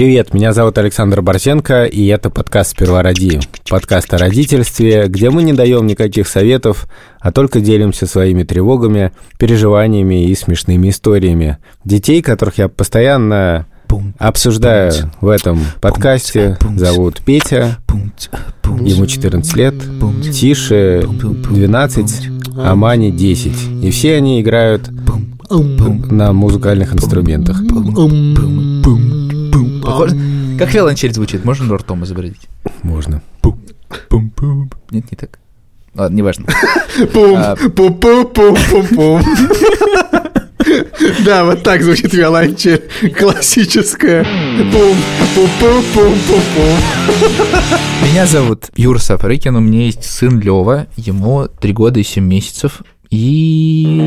[0.00, 3.38] Привет, меня зовут Александр Борзенко, и это подкаст «Сперва роди».
[3.68, 6.88] Подкаст о родительстве, где мы не даем никаких советов,
[7.20, 11.58] а только делимся своими тревогами, переживаниями и смешными историями.
[11.84, 13.66] Детей, которых я постоянно
[14.16, 17.76] обсуждаю в этом подкасте, зовут Петя,
[18.64, 19.74] ему 14 лет,
[20.32, 23.84] Тише 12, а Мане 10.
[23.84, 24.88] И все они играют
[25.50, 27.60] на музыкальных инструментах.
[29.90, 30.16] Похоже.
[30.58, 32.48] Как виолончель звучит, можно ртом изобразить?
[32.82, 33.22] Можно.
[34.90, 35.38] Нет, не так.
[35.94, 36.46] Ладно, неважно.
[37.12, 39.22] Пум, пум, пум, пум, пум, пум.
[41.24, 42.88] Да, вот так звучит виолончель.
[43.18, 44.24] Классическая.
[44.72, 44.96] Пум,
[45.34, 46.78] пум, пум, пум, пум, пум.
[48.04, 52.82] Меня зовут Юра Сапрыкин, у меня есть сын Лева, ему 3 года и 7 месяцев.
[53.10, 54.00] И...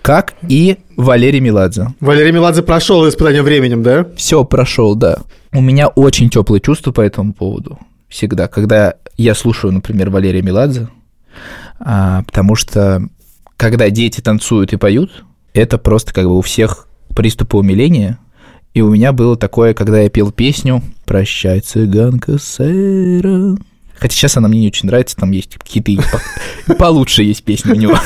[0.03, 1.95] Как и Валерий Меладзе.
[2.01, 4.07] Валерий Меладзе прошел испытание временем, да?
[4.15, 5.19] Все прошел, да.
[5.53, 7.79] У меня очень теплые чувства по этому поводу.
[8.09, 10.89] Всегда, когда я слушаю, например, Валерия Меладзе,
[11.81, 13.09] а, потому что
[13.57, 18.19] когда дети танцуют и поют, это просто как бы у всех приступы умиления.
[18.75, 23.57] И у меня было такое, когда я пел песню «Прощай, цыганка сэра».
[23.99, 27.73] Хотя сейчас она мне не очень нравится, там есть какие-то и по- получше есть песни
[27.73, 27.99] у него.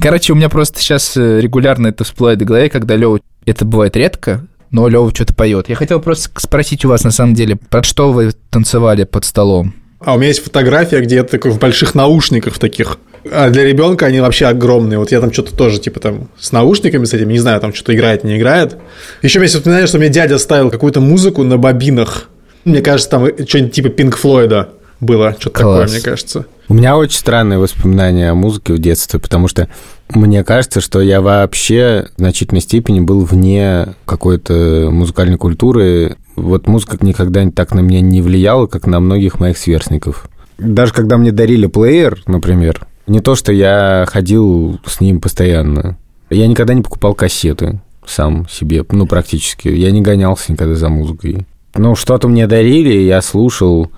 [0.00, 3.96] Короче, у меня просто сейчас э, регулярно это всплывает в голове, когда Лева, это бывает
[3.96, 5.68] редко, но Лева что-то поет.
[5.68, 9.74] Я хотел просто спросить у вас, на самом деле, под что вы танцевали под столом?
[10.00, 12.98] А у меня есть фотография, где я такой в больших наушниках в таких.
[13.32, 14.98] А для ребенка они вообще огромные.
[14.98, 17.94] Вот я там что-то тоже, типа там с наушниками с этими, не знаю, там что-то
[17.94, 18.76] играет, не играет.
[19.22, 22.28] Еще мне вспоминаю, что мне дядя ставил какую-то музыку на бобинах.
[22.64, 24.68] Мне кажется, там что-нибудь типа Пинк Флойда
[25.00, 26.46] было, что-то такое, мне кажется.
[26.68, 29.68] У меня очень странные воспоминания о музыке в детстве, потому что
[30.08, 36.16] мне кажется, что я вообще в значительной степени был вне какой-то музыкальной культуры.
[36.34, 40.28] Вот музыка никогда так на меня не влияла, как на многих моих сверстников.
[40.58, 45.96] Даже когда мне дарили плеер, например, не то, что я ходил с ним постоянно.
[46.30, 49.68] Я никогда не покупал кассеты сам себе, ну, практически.
[49.68, 51.46] Я не гонялся никогда за музыкой.
[51.74, 53.90] Ну, что-то мне дарили, я слушал,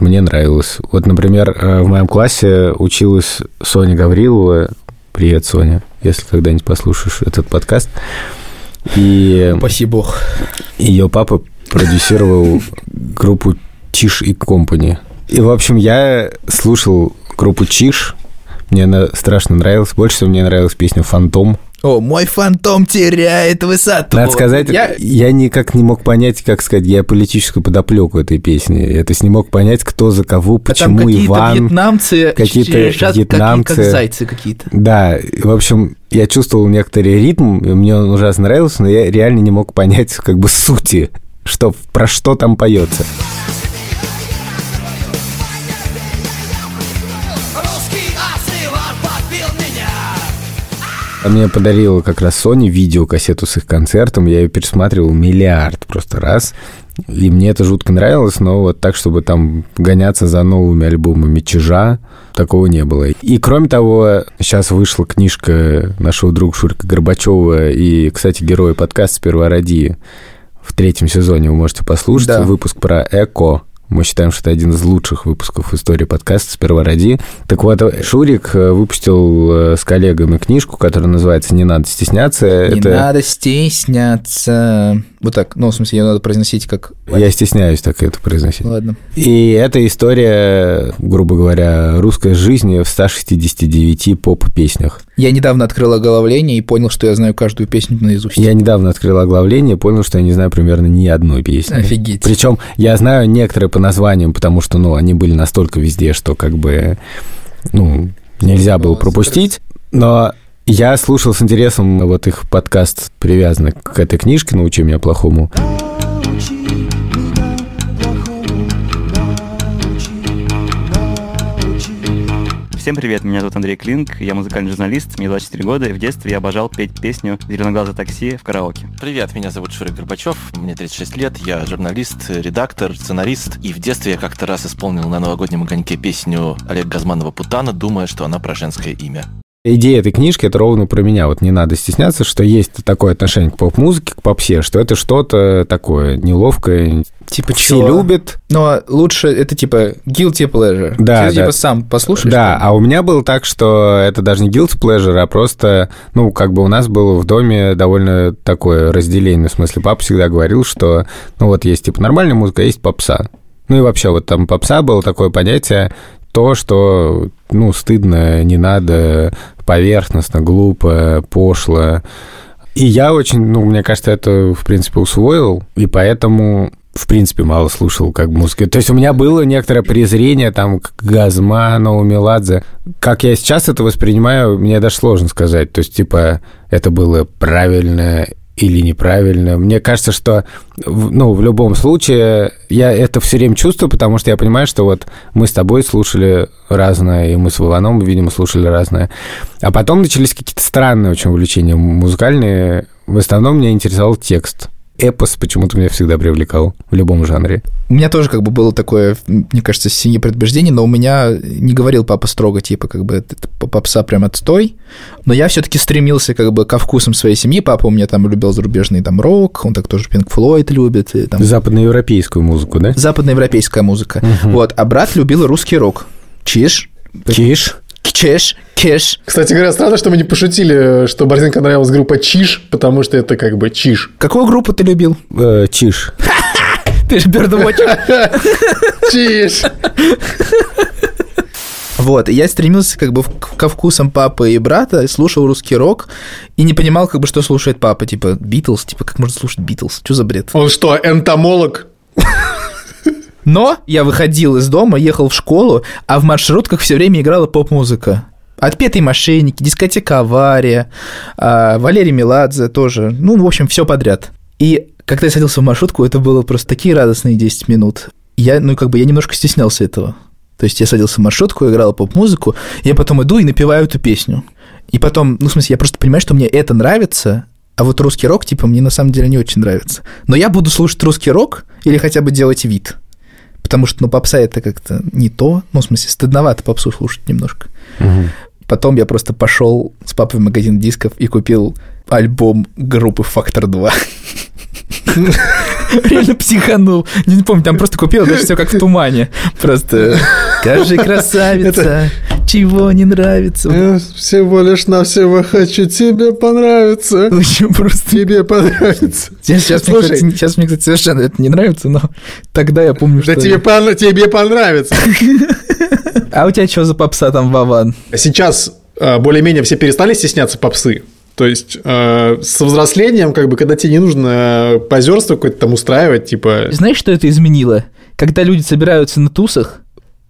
[0.00, 0.78] мне нравилось.
[0.90, 4.70] Вот, например, э, в моем классе училась Соня Гаврилова.
[5.12, 7.88] Привет, Соня, если когда-нибудь послушаешь этот подкаст.
[8.94, 10.18] И Спаси бог.
[10.78, 13.54] ее папа продюсировал группу
[13.92, 14.98] Чиш и Компани.
[15.28, 18.14] И, в общем, я слушал группу Чиш.
[18.70, 19.94] Мне она страшно нравилась.
[19.94, 21.56] Больше всего мне нравилась песня «Фантом».
[21.82, 24.16] О, мой фантом теряет высоту.
[24.16, 24.94] Надо сказать, я...
[24.98, 28.80] я никак не мог понять, как сказать, геополитическую подоплеку этой песни.
[28.80, 31.58] Я то есть не мог понять, кто за кого, почему а там какие-то Иван.
[31.58, 32.78] вьетнамцы какие-то
[33.12, 33.74] вьетнамцы.
[33.74, 34.64] Как, как зайцы какие-то.
[34.72, 39.40] Да, в общем, я чувствовал некоторый ритм, и мне он ужасно нравился, но я реально
[39.40, 41.10] не мог понять как бы сути,
[41.44, 43.04] что, про что там поется.
[51.26, 54.26] А мне подарила как раз Sony видеокассету с их концертом.
[54.26, 56.54] Я ее пересматривал миллиард просто раз.
[57.08, 61.98] И мне это жутко нравилось, но вот так, чтобы там гоняться за новыми альбомами Чижа,
[62.32, 63.06] такого не было.
[63.08, 69.48] И кроме того, сейчас вышла книжка нашего друга Шурика Горбачева и, кстати, героя подкаста «Сперва
[69.48, 69.96] ради»
[70.62, 72.28] в третьем сезоне вы можете послушать.
[72.28, 72.42] Да.
[72.42, 77.18] Выпуск про эко мы считаем, что это один из лучших выпусков истории подкаста «Сперва ради».
[77.46, 82.68] Так вот, Шурик э, выпустил э, с коллегами книжку, которая называется «Не надо стесняться».
[82.68, 82.90] Не это...
[82.90, 85.02] надо стесняться.
[85.20, 86.92] Вот так, ну, в смысле, ее надо произносить как...
[87.06, 88.66] Я стесняюсь так это произносить.
[88.66, 88.96] Ладно.
[89.14, 95.00] И это история, грубо говоря, русской жизни в 169 поп-песнях.
[95.16, 98.36] Я недавно открыл оглавление и понял, что я знаю каждую песню наизусть.
[98.36, 101.74] Я недавно открыл оглавление и понял, что я не знаю примерно ни одной песни.
[101.74, 102.22] Офигеть.
[102.22, 106.58] Причем я знаю некоторые по названиям, потому что, ну, они были настолько везде, что как
[106.58, 106.98] бы,
[107.72, 108.10] ну,
[108.42, 109.60] нельзя было пропустить.
[109.90, 110.34] Но
[110.66, 115.50] я слушал с интересом вот их подкаст, привязанный к этой книжке «Научи меня плохому».
[122.86, 126.30] Всем привет, меня зовут Андрей Клинк, я музыкальный журналист, мне 24 года, и в детстве
[126.30, 128.86] я обожал петь песню «Зеленоглазое такси» в караоке.
[129.00, 134.12] Привет, меня зовут Шурик Горбачев, мне 36 лет, я журналист, редактор, сценарист, и в детстве
[134.12, 138.54] я как-то раз исполнил на новогоднем огоньке песню Олега Газманова «Путана», думая, что она про
[138.54, 139.24] женское имя.
[139.68, 141.26] Идея этой книжки это ровно про меня.
[141.26, 145.66] Вот не надо стесняться, что есть такое отношение к поп-музыке, к попсе, что это что-то
[145.68, 147.02] такое неловкое.
[147.26, 147.88] Типа Все чего?
[147.88, 148.38] любят.
[148.48, 150.94] Но лучше это типа guilty pleasure.
[150.98, 151.42] Да, Ты да.
[151.42, 152.32] типа сам послушаешь.
[152.32, 156.30] Да, а у меня было так, что это даже не guilty pleasure, а просто, ну,
[156.30, 159.48] как бы у нас было в доме довольно такое разделение.
[159.48, 161.06] В смысле, папа всегда говорил, что,
[161.40, 163.26] ну, вот есть типа нормальная музыка, а есть попса.
[163.66, 165.90] Ну и вообще вот там попса было такое понятие,
[166.36, 172.02] то, что, ну, стыдно, не надо, поверхностно, глупо, пошло.
[172.74, 177.68] И я очень, ну, мне кажется, это, в принципе, усвоил, и поэтому в принципе, мало
[177.68, 178.66] слушал как музыки.
[178.66, 182.64] То есть у меня было некоторое презрение там к Газманову, Меладзе.
[183.00, 185.72] Как я сейчас это воспринимаю, мне даже сложно сказать.
[185.72, 186.40] То есть, типа,
[186.70, 188.26] это было правильно
[188.56, 189.58] или неправильно.
[189.58, 190.44] Мне кажется, что
[190.84, 195.06] ну, в любом случае я это все время чувствую, потому что я понимаю, что вот
[195.34, 199.10] мы с тобой слушали разное, и мы с Вованом, видимо, слушали разное.
[199.60, 202.86] А потом начались какие-то странные очень увлечения музыкальные.
[203.06, 207.62] В основном меня интересовал текст эпос почему-то меня всегда привлекал в любом жанре.
[207.88, 211.72] У меня тоже как бы было такое, мне кажется, синее предубеждение, но у меня не
[211.72, 213.24] говорил папа строго, типа, как бы,
[213.58, 214.76] попса прям отстой,
[215.24, 217.60] но я все таки стремился как бы ко вкусам своей семьи.
[217.60, 221.14] Папа у меня там любил зарубежный там рок, он так тоже Пинк Флойд любит.
[221.14, 221.42] И, там...
[221.42, 222.92] Западноевропейскую музыку, да?
[222.92, 224.22] Западноевропейская музыка.
[224.22, 224.52] Угу.
[224.52, 226.06] Вот, а брат любил русский рок.
[226.44, 226.90] Чиш.
[227.28, 227.76] Чиш?
[228.16, 229.20] Чеш, кеш.
[229.26, 233.36] Кстати говоря, странно, что мы не пошутили, что Борзенко нравилась группа Чиш, потому что это
[233.36, 234.10] как бы Чиш.
[234.16, 235.18] Какую группу ты любил?
[235.38, 236.12] Э, чиш.
[237.10, 237.76] Ты же Бердвотч.
[239.12, 239.64] Чиш.
[241.98, 246.08] Вот, я стремился как бы ко вкусам папы и брата, слушал русский рок
[246.56, 250.00] и не понимал, как бы, что слушает папа, типа, Битлз, типа, как можно слушать Битлз,
[250.02, 250.48] что за бред?
[250.54, 251.88] Он что, энтомолог?
[253.46, 258.26] Но я выходил из дома, ехал в школу, а в маршрутках все время играла поп-музыка.
[258.58, 260.90] Отпетые мошенники, дискотека «Авария»,
[261.38, 263.14] а, Валерий Меладзе тоже.
[263.16, 264.32] Ну, в общем, все подряд.
[264.58, 268.08] И когда я садился в маршрутку, это было просто такие радостные 10 минут.
[268.36, 270.16] Я, ну, как бы я немножко стеснялся этого.
[270.56, 274.42] То есть я садился в маршрутку, играл поп-музыку, я потом иду и напеваю эту песню.
[274.90, 277.44] И потом, ну, в смысле, я просто понимаю, что мне это нравится,
[277.76, 280.02] а вот русский рок, типа, мне на самом деле не очень нравится.
[280.26, 282.96] Но я буду слушать русский рок или хотя бы делать вид.
[283.66, 285.64] Потому что, ну, попса это как-то не то.
[285.72, 287.66] Ну, в смысле, стыдновато попсу слушать немножко.
[287.98, 288.28] Угу.
[288.68, 291.76] Потом я просто пошел с папой в магазин дисков и купил
[292.08, 293.92] альбом группы Фактор 2.
[296.04, 297.08] Реально психанул.
[297.26, 299.30] Не, не помню, там просто купил, даже все как в тумане.
[299.60, 300.16] Просто
[300.60, 302.08] скажи, красавица,
[302.46, 303.70] чего не нравится.
[303.70, 307.28] Я всего лишь навсего хочу тебе понравиться.
[307.30, 308.10] Очень просто.
[308.10, 309.32] Тебе понравится.
[309.42, 312.02] Сейчас, Слушай, мне, кстати, сейчас мне, кстати, совершенно это не нравится, но
[312.52, 313.40] тогда я помню, да что...
[313.42, 313.94] тебе, пон...
[313.94, 314.94] тебе понравится.
[316.32, 317.94] А у тебя что за попса там, Вован?
[318.14, 321.02] Сейчас а, более-менее все перестали стесняться попсы.
[321.34, 326.24] То есть э, со взрослением, как бы, когда тебе не нужно позерство какое-то там устраивать,
[326.26, 326.68] типа...
[326.70, 327.84] Знаешь, что это изменило?
[328.16, 329.82] Когда люди собираются на тусах,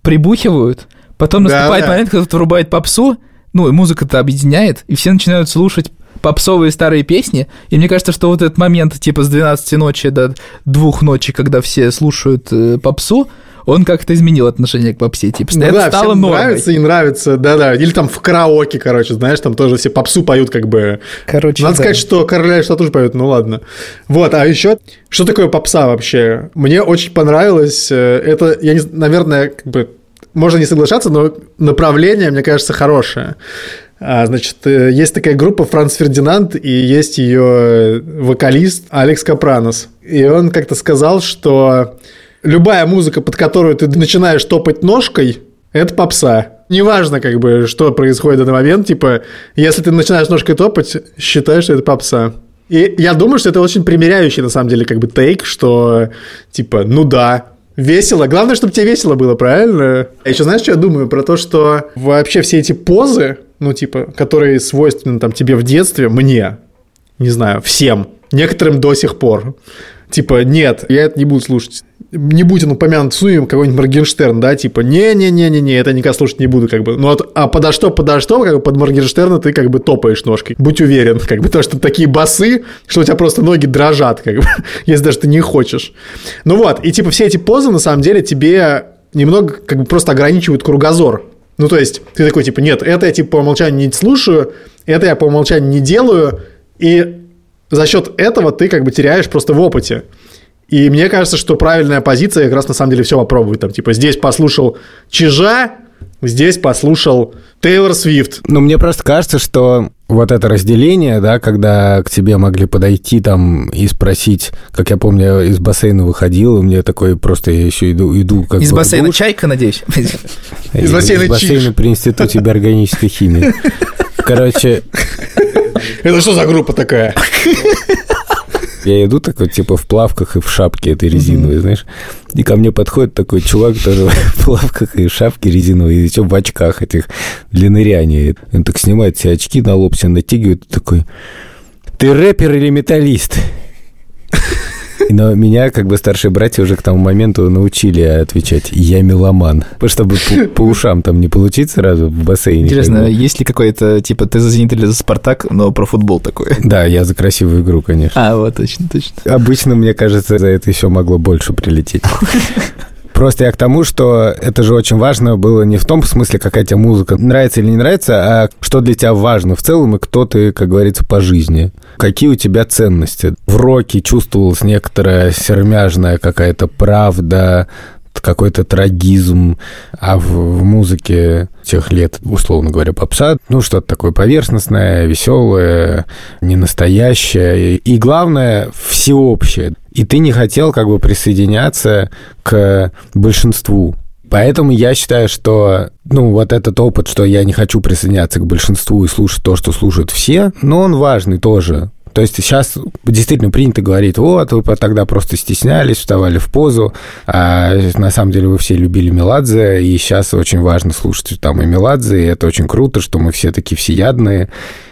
[0.02, 1.90] прибухивают, потом Да, наступает да.
[1.92, 3.16] момент, когда кто-то врубает попсу,
[3.52, 5.90] ну, и музыка-то объединяет, и все начинают слушать
[6.23, 10.35] попсовые старые песни, и мне кажется, что вот этот момент, типа, с 12 ночи до
[10.64, 13.28] двух ночи, когда все слушают э, попсу,
[13.66, 16.38] он как-то изменил отношение к попсе, типа, Ну это да, стало всем нормой.
[16.40, 17.75] нравится и нравится, да-да.
[17.75, 21.00] Или там в караоке, короче, знаешь, там тоже все попсу поют, как бы.
[21.26, 21.82] Короче, Надо да.
[21.82, 23.61] сказать, что Короля что тоже поют, ну ладно.
[24.08, 26.50] Вот, а еще, что такое попса вообще?
[26.54, 29.90] Мне очень понравилось, э, это, я не, наверное, как бы,
[30.37, 33.37] можно не соглашаться, но направление, мне кажется, хорошее.
[33.99, 39.88] А, значит, э, есть такая группа Франц Фердинанд, и есть ее вокалист Алекс Капранос.
[40.02, 41.99] И он как-то сказал, что
[42.43, 45.38] любая музыка, под которую ты начинаешь топать ножкой,
[45.73, 46.49] это попса.
[46.69, 49.23] Неважно, как бы, что происходит в данный момент, типа,
[49.55, 52.35] если ты начинаешь ножкой топать, считай, что это попса.
[52.69, 56.11] И я думаю, что это очень примеряющий, на самом деле, как бы тейк, что,
[56.50, 58.26] типа, ну да, весело.
[58.26, 60.09] Главное, чтобы тебе весело было, правильно?
[60.25, 61.09] А еще знаешь, что я думаю?
[61.09, 66.09] Про то, что вообще все эти позы, ну, типа, которые свойственны там тебе в детстве,
[66.09, 66.59] мне,
[67.18, 69.54] не знаю, всем, некоторым до сих пор.
[70.10, 71.82] Типа, нет, я это не буду слушать.
[72.12, 76.46] Не будь он упомянут в суе какой-нибудь Моргенштерн, да, типа, не-не-не-не-не, это никогда слушать не
[76.46, 76.96] буду, как бы.
[76.96, 80.25] Ну, вот, а подо что, подо что, как бы под Моргенштерна ты как бы топаешь
[80.25, 80.54] ножкой.
[80.58, 84.36] Будь уверен, как бы, то, что такие басы, что у тебя просто ноги дрожат, как
[84.36, 84.44] бы,
[84.86, 85.92] если даже ты не хочешь.
[86.44, 90.12] Ну вот, и типа все эти позы, на самом деле, тебе немного как бы просто
[90.12, 91.25] ограничивают кругозор.
[91.58, 94.52] Ну, то есть, ты такой, типа, нет, это я, типа, по умолчанию не слушаю,
[94.84, 96.40] это я по умолчанию не делаю,
[96.78, 97.25] и
[97.70, 100.04] за счет этого ты как бы теряешь просто в опыте.
[100.68, 103.61] И мне кажется, что правильная позиция как раз на самом деле все попробовать.
[103.61, 104.76] Там, типа, здесь послушал
[105.08, 105.73] Чижа,
[106.23, 108.40] здесь послушал Тейлор Свифт.
[108.49, 113.68] Ну, мне просто кажется, что вот это разделение, да, когда к тебе могли подойти там
[113.68, 117.92] и спросить, как я помню, я из бассейна выходил, и мне такой просто я еще
[117.92, 119.16] иду, иду как Из бы бассейна душ.
[119.16, 119.85] чайка, надеюсь?
[120.73, 123.52] Из бассейна Из бассейна при институте биорганической химии.
[124.16, 124.82] Короче,
[126.02, 127.14] Это что за группа такая?
[128.85, 131.85] Я иду такой, типа, в плавках и в шапке этой резиновой, знаешь.
[132.35, 136.23] И ко мне подходит такой чувак тоже в плавках и в шапке резиновой, и еще
[136.23, 137.09] в очках этих
[137.50, 138.37] для ныряния.
[138.52, 141.04] Он так снимает все очки на лоб, себе натягивает, такой,
[141.99, 143.39] ты рэпер или металлист?
[145.10, 150.16] Но меня, как бы, старшие братья уже к тому моменту научили отвечать «я меломан», чтобы
[150.16, 152.64] по, по ушам там не получить сразу в бассейне.
[152.64, 153.10] Интересно, как бы.
[153.10, 156.56] есть ли какой-то, типа, ты за «Зенит» или за «Спартак», но про футбол такой?
[156.62, 158.30] Да, я за красивую игру, конечно.
[158.30, 159.12] А, вот, точно, точно.
[159.25, 162.02] Обычно, мне кажется, за это еще могло больше прилететь.
[163.17, 166.65] Просто я к тому, что это же очень важно было не в том смысле, какая
[166.65, 170.26] тебе музыка нравится или не нравится, а что для тебя важно в целом и кто
[170.26, 171.73] ты, как говорится, по жизни.
[171.97, 173.35] Какие у тебя ценности.
[173.47, 177.69] В роке чувствовалась некоторая сермяжная какая-то правда,
[178.21, 179.57] какой-то трагизм,
[179.99, 186.07] а в, в музыке тех лет, условно говоря, попса, ну, что-то такое поверхностное, веселое,
[186.41, 189.75] ненастоящее, и, главное, всеобщее.
[189.97, 192.11] И ты не хотел как бы присоединяться
[192.43, 193.95] к большинству.
[194.28, 199.02] Поэтому я считаю, что, ну, вот этот опыт, что я не хочу присоединяться к большинству
[199.04, 201.91] и слушать то, что слушают все, но он важный тоже.
[202.17, 206.95] То есть сейчас действительно принято говорить, вот, вы тогда просто стеснялись, вставали в позу,
[207.26, 211.67] а на самом деле вы все любили Меладзе, и сейчас очень важно слушать там и
[211.67, 214.49] Меладзе, и это очень круто, что мы все такие всеядные.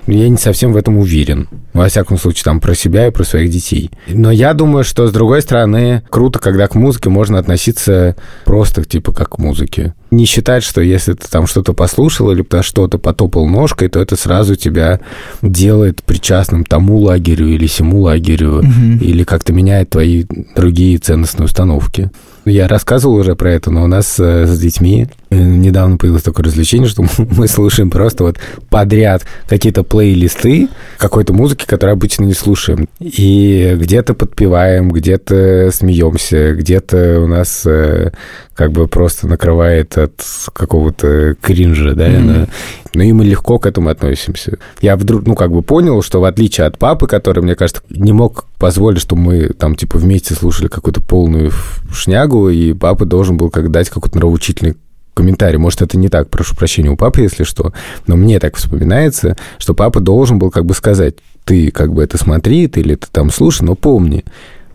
[0.07, 1.49] Я не совсем в этом уверен.
[1.73, 3.91] Во всяком случае, там про себя и про своих детей.
[4.07, 9.13] Но я думаю, что, с другой стороны, круто, когда к музыке можно относиться просто, типа,
[9.13, 9.95] как к музыке.
[10.14, 14.14] Не считать, что если ты там что-то послушал или то что-то потопал ножкой, то это
[14.14, 15.00] сразу тебя
[15.42, 18.62] делает причастным тому лагерю или сему лагерю,
[19.00, 20.24] или как-то меняет твои
[20.55, 22.12] другие ценностные установки.
[22.44, 26.88] Я рассказывал уже про это, но у нас э, с детьми недавно появилось такое развлечение,
[26.88, 30.68] что мы слушаем просто вот подряд какие-то плейлисты
[30.99, 32.88] какой-то музыки, которую обычно не слушаем.
[33.01, 38.12] И где-то подпеваем, где-то смеемся, где-то у нас э,
[38.55, 42.49] как бы просто накрывает от какого-то кринжа, да, mm-hmm.
[42.94, 44.59] ну и мы легко к этому относимся.
[44.81, 48.12] Я вдруг, ну, как бы понял, что в отличие от папы, который, мне кажется, не
[48.12, 51.51] мог позволить, что мы там, типа, вместе слушали какую-то полную
[51.92, 54.77] шнягу, и папа должен был как дать какой-то нравоучительный
[55.14, 55.59] комментарий.
[55.59, 57.72] Может, это не так, прошу прощения у папы, если что,
[58.07, 62.18] но мне так вспоминается, что папа должен был как бы сказать, ты как бы это
[62.18, 64.24] смотри, ты или ты там слушай, но помни,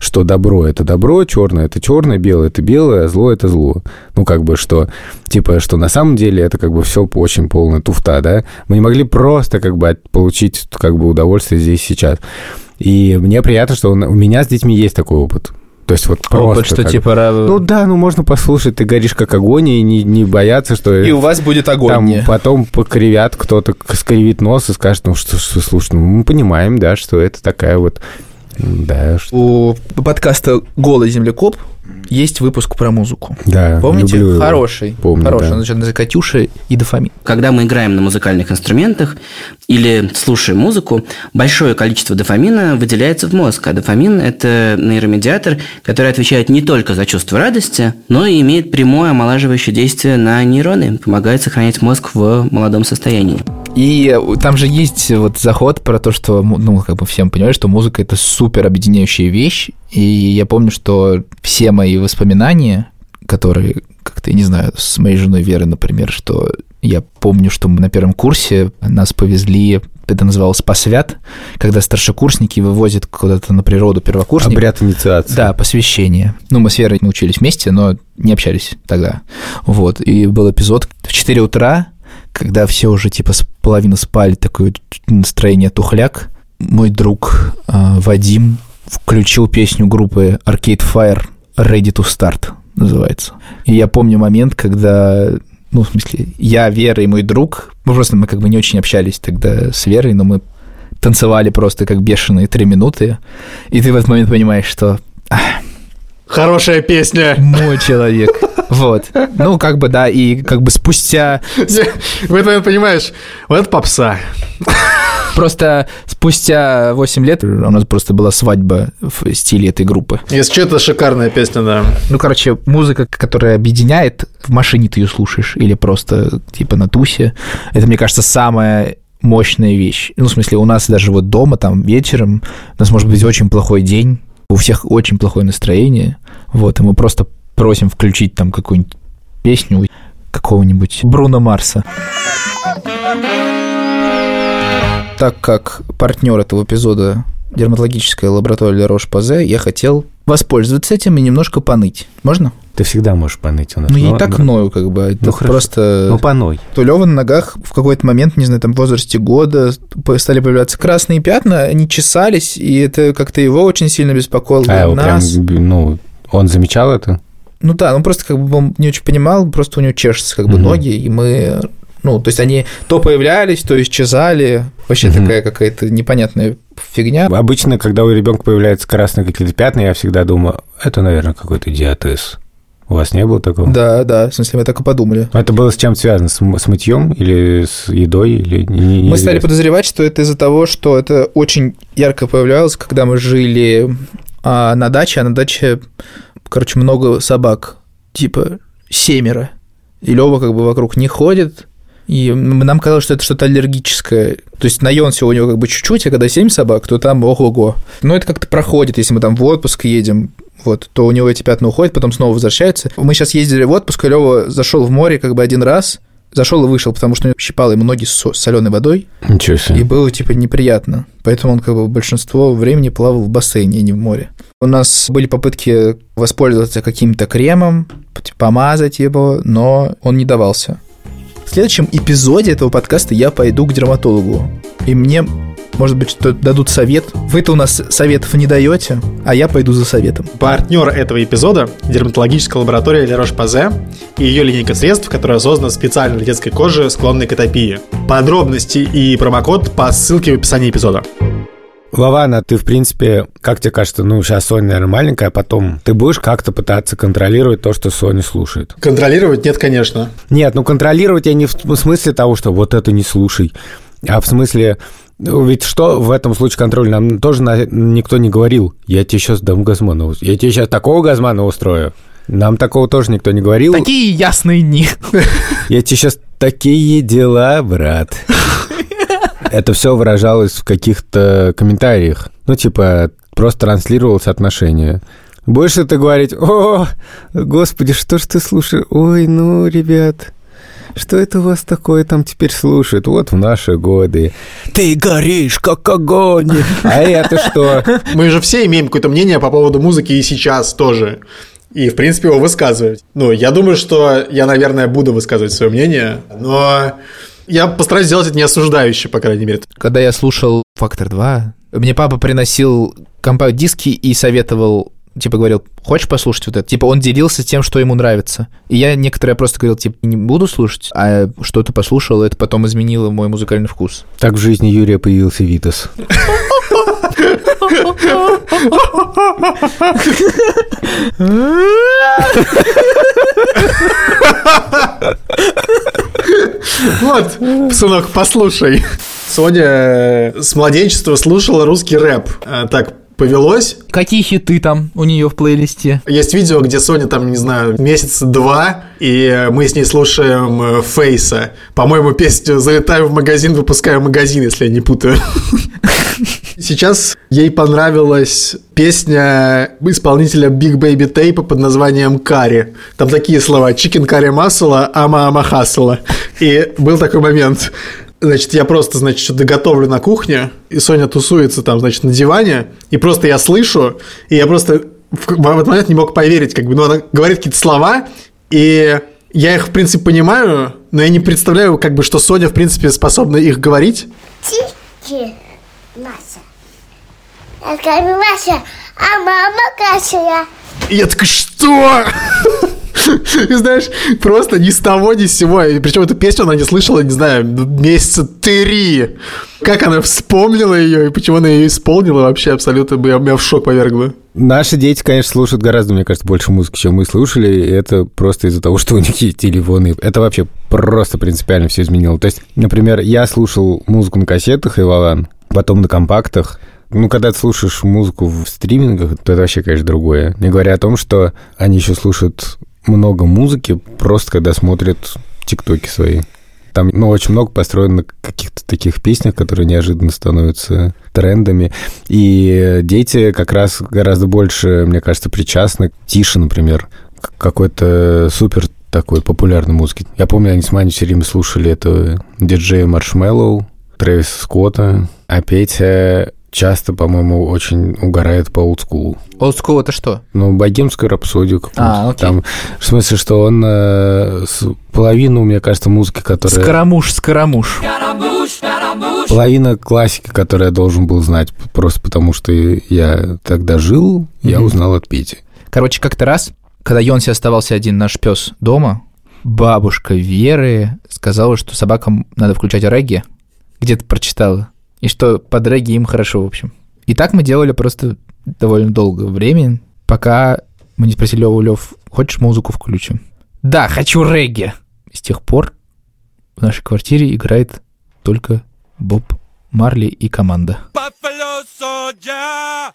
[0.00, 3.82] что добро– это добро, черное– это черное, белое– это белое, а зло– это зло.
[4.16, 4.88] Ну, как бы, что,
[5.28, 8.44] типа, что на самом деле это как бы все очень полная туфта, да?
[8.66, 12.18] Мы не могли просто как бы получить как бы удовольствие здесь сейчас.
[12.78, 15.52] И мне приятно, что у меня с детьми есть такой опыт.
[15.90, 16.46] То есть вот просто...
[16.46, 16.92] Опыт, что как...
[16.92, 17.32] типа...
[17.32, 21.02] Ну да, ну можно послушать, ты горишь как огонь, и не, не бояться, что...
[21.02, 21.88] И у вас будет огонь.
[21.90, 26.78] Там потом покривят, кто-то скривит нос и скажет, ну что, что слушай, ну мы понимаем,
[26.78, 28.00] да, что это такая вот...
[28.62, 29.36] Да, что...
[29.96, 31.56] У подкаста «Голый землекоп»
[32.08, 33.36] есть выпуск про музыку.
[33.46, 34.16] Да, Помните?
[34.16, 34.40] люблю его.
[34.40, 34.96] Хороший.
[35.00, 35.48] Помню, Хороший.
[35.48, 35.52] да.
[35.52, 37.10] Он называется «Катюша и дофамин».
[37.22, 39.16] Когда мы играем на музыкальных инструментах
[39.68, 43.66] или слушаем музыку, большое количество дофамина выделяется в мозг.
[43.66, 49.10] А дофамин– это нейромедиатор, который отвечает не только за чувство радости, но и имеет прямое
[49.10, 53.40] омолаживающее действие на нейроны, помогает сохранять мозг в молодом состоянии.
[53.76, 57.68] И там же есть вот заход про то, что, ну, как бы всем понимают, что
[57.68, 59.70] музыка– это супер объединяющая вещь.
[59.90, 62.90] И я помню, что все мои воспоминания,
[63.26, 66.50] которые как-то, я не знаю, с моей женой Верой, например, что
[66.82, 69.80] я помню, что мы на первом курсе нас повезли
[70.10, 71.18] это называлось посвят,
[71.58, 74.56] когда старшекурсники вывозят куда-то на природу первокурсников.
[74.56, 75.34] Обряд инициации.
[75.34, 76.34] Да, посвящение.
[76.50, 79.22] Ну, мы с Верой не учились вместе, но не общались тогда.
[79.66, 81.88] Вот, и был эпизод в 4 утра,
[82.40, 84.72] когда все уже типа половину спали, такое
[85.06, 86.30] настроение тухляк.
[86.58, 91.22] Мой друг э, Вадим включил песню группы Arcade Fire
[91.58, 93.34] Ready to Start называется.
[93.66, 95.32] И я помню момент, когда
[95.70, 98.78] ну, в смысле, я, Вера и мой друг, мы просто, мы как бы не очень
[98.78, 100.40] общались тогда с Верой, но мы
[100.98, 103.18] танцевали просто как бешеные три минуты,
[103.68, 104.98] и ты в этот момент понимаешь, что...
[106.30, 107.34] Хорошая песня.
[107.38, 108.30] Мой человек.
[108.68, 109.06] Вот.
[109.36, 111.40] Ну, как бы, да, и как бы спустя...
[111.56, 113.12] В момент понимаешь,
[113.48, 114.16] вот это попса.
[115.34, 120.20] Просто спустя 8 лет у нас просто была свадьба в стиле этой группы.
[120.30, 121.84] Если что, это шикарная песня, да.
[122.10, 127.34] Ну, короче, музыка, которая объединяет, в машине ты ее слушаешь или просто типа на тусе,
[127.72, 130.12] это, мне кажется, самая мощная вещь.
[130.16, 132.42] Ну, в смысле, у нас даже вот дома, там, вечером,
[132.78, 136.16] у нас может быть очень плохой день, у всех очень плохое настроение,
[136.52, 138.96] вот, и мы просто просим включить там какую-нибудь
[139.42, 139.86] песню
[140.32, 141.84] какого-нибудь Бруно Марса.
[145.18, 152.06] Так как партнер этого эпизода дерматологическая лаборатория Рош-Пазе, я хотел воспользоваться этим и немножко поныть.
[152.22, 152.52] Можно?
[152.76, 153.90] Ты всегда можешь поныть у нас.
[153.90, 154.42] Ну, я и так да.
[154.42, 155.18] ною, как бы.
[155.20, 155.52] Ну, хорошо.
[155.52, 156.06] просто...
[156.08, 156.60] Ну, поной.
[156.74, 159.72] То Лёва на ногах в какой-то момент, не знаю, там, в возрасте года
[160.16, 164.64] стали появляться красные пятна, они чесались, и это как-то его очень сильно беспокоило.
[164.68, 165.32] А, нас.
[165.32, 165.98] прям, ну,
[166.30, 167.20] он замечал это?
[167.60, 170.46] Ну да, он просто как бы он не очень понимал, просто у него чешутся как
[170.46, 170.62] бы угу.
[170.62, 171.60] ноги, и мы
[172.02, 174.64] ну, то есть они то появлялись, то исчезали.
[174.88, 175.22] Вообще mm-hmm.
[175.22, 176.56] такая какая-то непонятная
[176.92, 177.26] фигня.
[177.26, 182.38] Обычно, когда у ребенка появляются красные какие-то пятна, я всегда думаю, это, наверное, какой-то диатез.
[182.90, 183.70] У вас не было такого?
[183.70, 185.28] Да, да, в смысле, мы так и подумали.
[185.32, 186.28] Это было с чем связано?
[186.28, 188.32] С, с мытьем или с едой?
[188.32, 192.76] Или не, не мы стали подозревать, что это из-за того, что это очень ярко появлялось,
[192.76, 193.94] когда мы жили
[194.42, 195.78] а, на даче, а на даче,
[196.48, 197.76] короче, много собак,
[198.12, 198.58] типа
[198.88, 199.50] семеро.
[200.00, 201.68] И Лёва как бы вокруг не ходит,
[202.10, 204.38] и нам казалось, что это что-то аллергическое.
[204.58, 207.22] То есть на Йонсе у него как бы чуть-чуть, а когда 7 собак, то там
[207.22, 207.76] ого-го.
[208.02, 210.32] Но это как-то проходит, если мы там в отпуск едем,
[210.64, 212.90] вот, то у него эти пятна уходят, потом снова возвращаются.
[212.96, 216.00] Мы сейчас ездили в отпуск, и Лёва зашел в море как бы один раз,
[216.32, 219.06] зашел и вышел, потому что щипало ему ноги с соленой водой.
[219.28, 219.78] Ничего себе.
[219.78, 221.06] И было, типа, неприятно.
[221.22, 224.30] Поэтому он, как бы, большинство времени плавал в бассейне, а не в море.
[224.60, 227.86] У нас были попытки воспользоваться каким-то кремом,
[228.36, 230.80] помазать его, но он не давался.
[231.50, 234.48] В следующем эпизоде этого подкаста я пойду к дерматологу.
[234.86, 235.26] И мне,
[235.78, 237.06] может быть, что дадут совет.
[237.12, 240.26] Вы-то у нас советов не даете, а я пойду за советом.
[240.38, 243.72] Партнер этого эпизода– дерматологическая лаборатория Ля Рош-Пазе
[244.16, 247.80] и ее линейка средств, которая создана специально для детской кожи, склонной к атопии.
[248.06, 251.02] Подробности и промокод по ссылке в описании эпизода.
[251.92, 255.94] Лавана, ты, в принципе, как тебе кажется, ну, сейчас Соня, наверное, маленькая, а потом ты
[255.94, 258.74] будешь как-то пытаться контролировать то, что Соня слушает?
[258.78, 259.44] Контролировать?
[259.44, 260.10] Нет, конечно.
[260.30, 263.52] Нет, ну, контролировать я не в смысле того, что вот это не слушай,
[264.06, 264.78] а в смысле,
[265.18, 266.88] ну, ведь что в этом случае контроль?
[266.88, 268.74] Нам тоже на, никто не говорил.
[268.86, 270.14] Я тебе сейчас дам Газмана.
[270.20, 271.92] Я тебе сейчас такого Газмана устрою.
[272.26, 273.72] Нам такого тоже никто не говорил.
[273.74, 274.88] Такие ясные дни.
[275.68, 278.14] Я тебе сейчас такие дела, брат.
[279.50, 282.28] Это все выражалось в каких-то комментариях.
[282.46, 285.00] Ну, типа, просто транслировалось отношение.
[285.46, 286.86] Больше ты говорить, о,
[287.34, 288.84] господи, что ж ты слушаешь?
[288.90, 290.32] Ой, ну, ребят.
[290.94, 293.06] что это у вас такое там теперь слушают?
[293.06, 294.32] Вот в наши годы.
[294.72, 296.50] Ты горишь, как огонь.
[296.84, 297.82] А это что?
[298.14, 301.20] Мы же все имеем какое-то мнение по поводу музыки и сейчас тоже.
[301.72, 303.04] И, в принципе, его высказывать.
[303.14, 306.94] Ну, я думаю, что я, наверное, буду высказывать свое мнение, но
[307.50, 309.60] я постараюсь сделать это не осуждающе, по крайней мере.
[309.74, 316.46] Когда я слушал «Фактор 2», мне папа приносил компакт-диски и советовал типа говорил, хочешь послушать
[316.46, 316.68] вот это?
[316.68, 318.48] Типа он делился тем, что ему нравится.
[318.68, 323.10] И я некоторые просто говорил, типа, не буду слушать, а что-то послушал, это потом изменило
[323.10, 324.04] мой музыкальный вкус.
[324.18, 325.90] Так в жизни Юрия появился Витас.
[337.00, 337.38] Вот,
[337.72, 338.84] сынок, послушай.
[339.28, 342.28] Соня с младенчества слушала русский рэп.
[342.44, 343.76] А, Так, повелось.
[343.90, 346.00] Какие хиты там у нее в плейлисте?
[346.08, 350.82] Есть видео, где Соня там, не знаю, месяца два, и мы с ней слушаем э,
[350.82, 351.52] Фейса.
[351.74, 355.18] По-моему, песню «Залетаю в магазин, выпускаю магазин», если я не путаю.
[356.58, 362.72] Сейчас ей понравилась песня исполнителя Big Baby Tape под названием «Карри».
[362.96, 366.00] Там такие слова «Chicken curry масала, ама ама хасала».
[366.40, 367.70] И был такой момент.
[368.20, 372.72] Значит, я просто, значит, что-то готовлю на кухне, и Соня тусуется там, значит, на диване,
[372.90, 376.66] и просто я слышу, и я просто в, в этот момент не мог поверить, как
[376.66, 378.08] бы, ну, она говорит какие-то слова,
[378.50, 379.00] и
[379.32, 382.90] я их, в принципе, понимаю, но я не представляю, как бы, что Соня, в принципе,
[382.90, 384.08] способна их говорить.
[384.42, 385.34] Тики,
[385.96, 386.40] Мася.
[387.62, 388.62] Я говорю, Мася,
[388.96, 389.60] а мама.
[390.88, 392.04] И я такой, что?
[393.48, 393.84] И знаешь,
[394.20, 395.62] просто ни с того, ни с сего.
[395.64, 399.16] И причем эту песню она не слышала, не знаю, месяца три.
[399.62, 403.64] Как она вспомнила ее и почему она ее исполнила, вообще абсолютно бы- меня в шок
[403.64, 404.14] повергло.
[404.34, 407.48] Наши дети, конечно, слушают гораздо, мне кажется, больше музыки, чем мы слушали.
[407.48, 409.94] И это просто из-за того, что у них есть телефоны.
[410.00, 412.18] Это вообще просто принципиально все изменило.
[412.18, 416.60] То есть, например, я слушал музыку на кассетах и Вован, потом на компактах.
[416.90, 420.34] Ну, когда ты слушаешь музыку в стримингах, то это вообще, конечно, другое.
[420.40, 426.22] Не говоря о том, что они еще слушают много музыки, просто когда смотрят тиктоки свои.
[426.72, 431.72] Там, ну, очень много построено каких-то таких песнях, которые неожиданно становятся трендами.
[432.08, 435.90] И дети как раз гораздо больше, мне кажется, причастны.
[436.06, 436.88] Тише, например,
[437.38, 440.06] какой-то супер такой популярной музыки.
[440.16, 445.08] Я помню, они с Маней все время слушали это диджея Маршмеллоу, Трэвиса Скотта,
[445.46, 449.16] Петя часто, по-моему, очень угорает по олдскулу.
[449.38, 450.22] Олдскул это что?
[450.32, 451.82] Ну, богемскую рапсодию какую-то.
[451.82, 452.20] А, окей.
[452.20, 452.44] Там,
[452.78, 456.60] в смысле, что он э, с- половину, мне кажется, музыки, которая...
[456.60, 457.80] Скоромуш, скоромуш.
[459.28, 464.66] Половина классики, которую я должен был знать, просто потому что я тогда жил, я Мгм.
[464.66, 465.38] узнал от Пети.
[465.70, 466.50] Короче, как-то раз,
[466.82, 469.02] когда Йонси оставался один наш пес дома,
[469.44, 473.22] бабушка Веры сказала, что собакам надо включать регги.
[473.80, 474.68] Где-то прочитала.
[475.00, 476.72] И что под регги им хорошо, в общем.
[477.06, 480.58] И так мы делали просто довольно долго времени, пока
[480.96, 483.20] мы не спросили Лёву, Лёв, хочешь музыку включим?
[483.62, 484.72] Да, хочу регги.
[485.12, 485.72] С тех пор
[486.56, 487.82] в нашей квартире играет
[488.22, 488.62] только
[488.98, 489.24] Боб
[489.70, 490.78] Марли и команда.
[490.94, 492.92] Buffalo soldier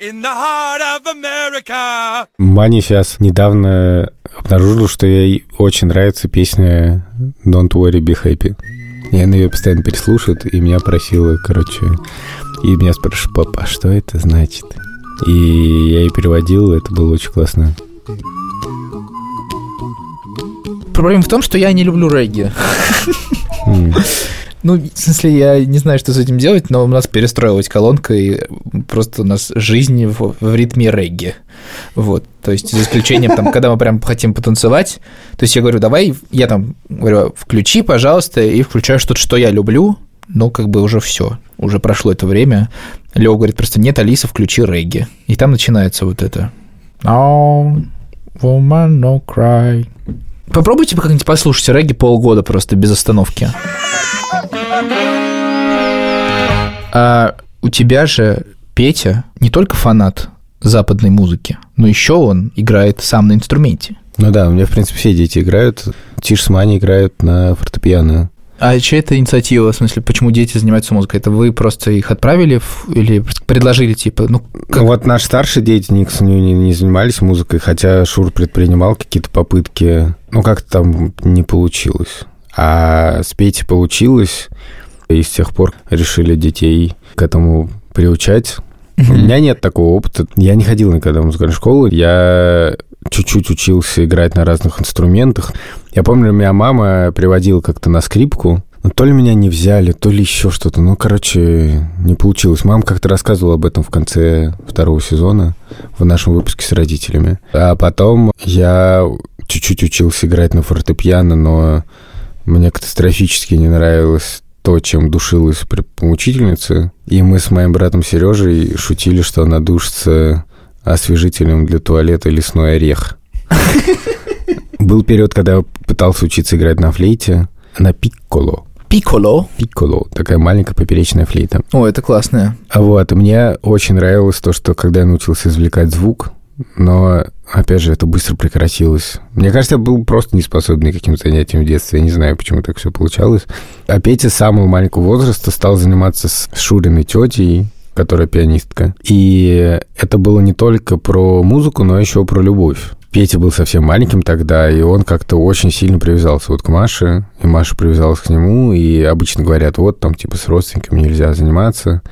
[0.00, 2.26] in the heart of America.
[2.38, 7.06] Маня сейчас недавно обнаружила, что ей очень нравится песня
[7.44, 8.56] «Don't worry, be happy».
[9.10, 11.86] И она ее постоянно переслушивает, и меня просила, короче...
[12.62, 14.64] И меня спрашивают, папа, а что это значит?
[15.26, 17.74] И я ей переводил, это было очень классно.
[20.92, 22.52] Проблема в том, что я не люблю регги.
[24.62, 28.12] Ну, в смысле, я не знаю, что с этим делать, но у нас перестроилась колонка,
[28.14, 28.40] и
[28.88, 31.34] просто у нас жизнь в, в ритме регги.
[31.94, 35.00] Вот, то есть за исключением, там, когда мы прям хотим потанцевать,
[35.36, 39.50] то есть я говорю, давай, я там говорю, включи, пожалуйста, и включаю что-то, что я
[39.50, 42.68] люблю, но как бы уже все, уже прошло это время.
[43.14, 45.06] Лева говорит просто, нет, Алиса, включи регги.
[45.26, 46.52] И там начинается вот это.
[47.02, 47.82] No,
[48.40, 49.86] woman, no cry.
[50.52, 53.48] Попробуйте как-нибудь послушать регги полгода просто без остановки.
[56.92, 60.28] А у тебя же Петя не только фанат
[60.60, 63.96] западной музыки, но еще он играет сам на инструменте.
[64.18, 65.84] Ну да, у меня, в принципе, все дети играют.
[66.20, 68.30] Тиш с Маней играют на фортепиано.
[68.58, 69.72] А чья это инициатива?
[69.72, 71.18] В смысле, почему дети занимаются музыкой?
[71.20, 75.90] Это вы просто их отправили в- или предложили, типа, ну, Ну, вот наши старшие дети
[75.92, 80.14] никс не, не- не занимались музыкой, хотя Шур предпринимал какие-то попытки.
[80.30, 82.24] Ну, как-то там не получилось.
[82.56, 84.48] А с Петей получилось,
[85.08, 88.56] и с тех пор решили детей к этому приучать.
[88.96, 90.26] У меня нет такого опыта.
[90.36, 91.86] Я не ходил никогда в музыкальную школу.
[91.86, 92.76] Я
[93.08, 95.52] чуть-чуть учился играть на разных инструментах.
[95.92, 98.62] Я помню, меня мама приводила как-то на скрипку.
[98.82, 100.80] Но то ли меня не взяли, то ли еще что-то.
[100.80, 102.64] Ну, короче, не получилось.
[102.64, 105.54] Мама как-то рассказывала об этом в конце второго сезона
[105.98, 107.38] в нашем выпуске с родителями.
[107.52, 109.06] А потом я
[109.46, 111.84] чуть-чуть учился играть на фортепиано, но
[112.50, 115.62] мне катастрофически не нравилось то, чем душилась
[116.00, 116.92] учительница.
[117.06, 120.44] И мы с моим братом Сережей шутили, что она душится
[120.82, 123.18] освежителем для туалета лесной орех.
[124.78, 128.64] Был период, когда я пытался учиться играть на флейте, на пикколо.
[128.88, 129.48] Пикколо.
[129.56, 131.62] Пикколо, такая маленькая поперечная флейта.
[131.72, 132.56] О, это классная.
[132.68, 136.32] А вот, мне очень нравилось то, что когда я научился извлекать звук,
[136.76, 139.20] но, опять же, это быстро прекратилось.
[139.34, 141.98] Мне кажется, я был просто не способен к каким-то занятиям в детстве.
[141.98, 143.44] Я не знаю, почему так все получалось.
[143.86, 148.94] А Петя с самого маленького возраста стал заниматься с Шуриной тетей, которая пианистка.
[149.02, 152.92] И это было не только про музыку, но еще про любовь.
[153.10, 157.46] Петя был совсем маленьким тогда, и он как-то очень сильно привязался вот к Маше, и
[157.46, 162.02] Маша привязалась к нему, и обычно говорят, вот там типа с родственниками нельзя заниматься,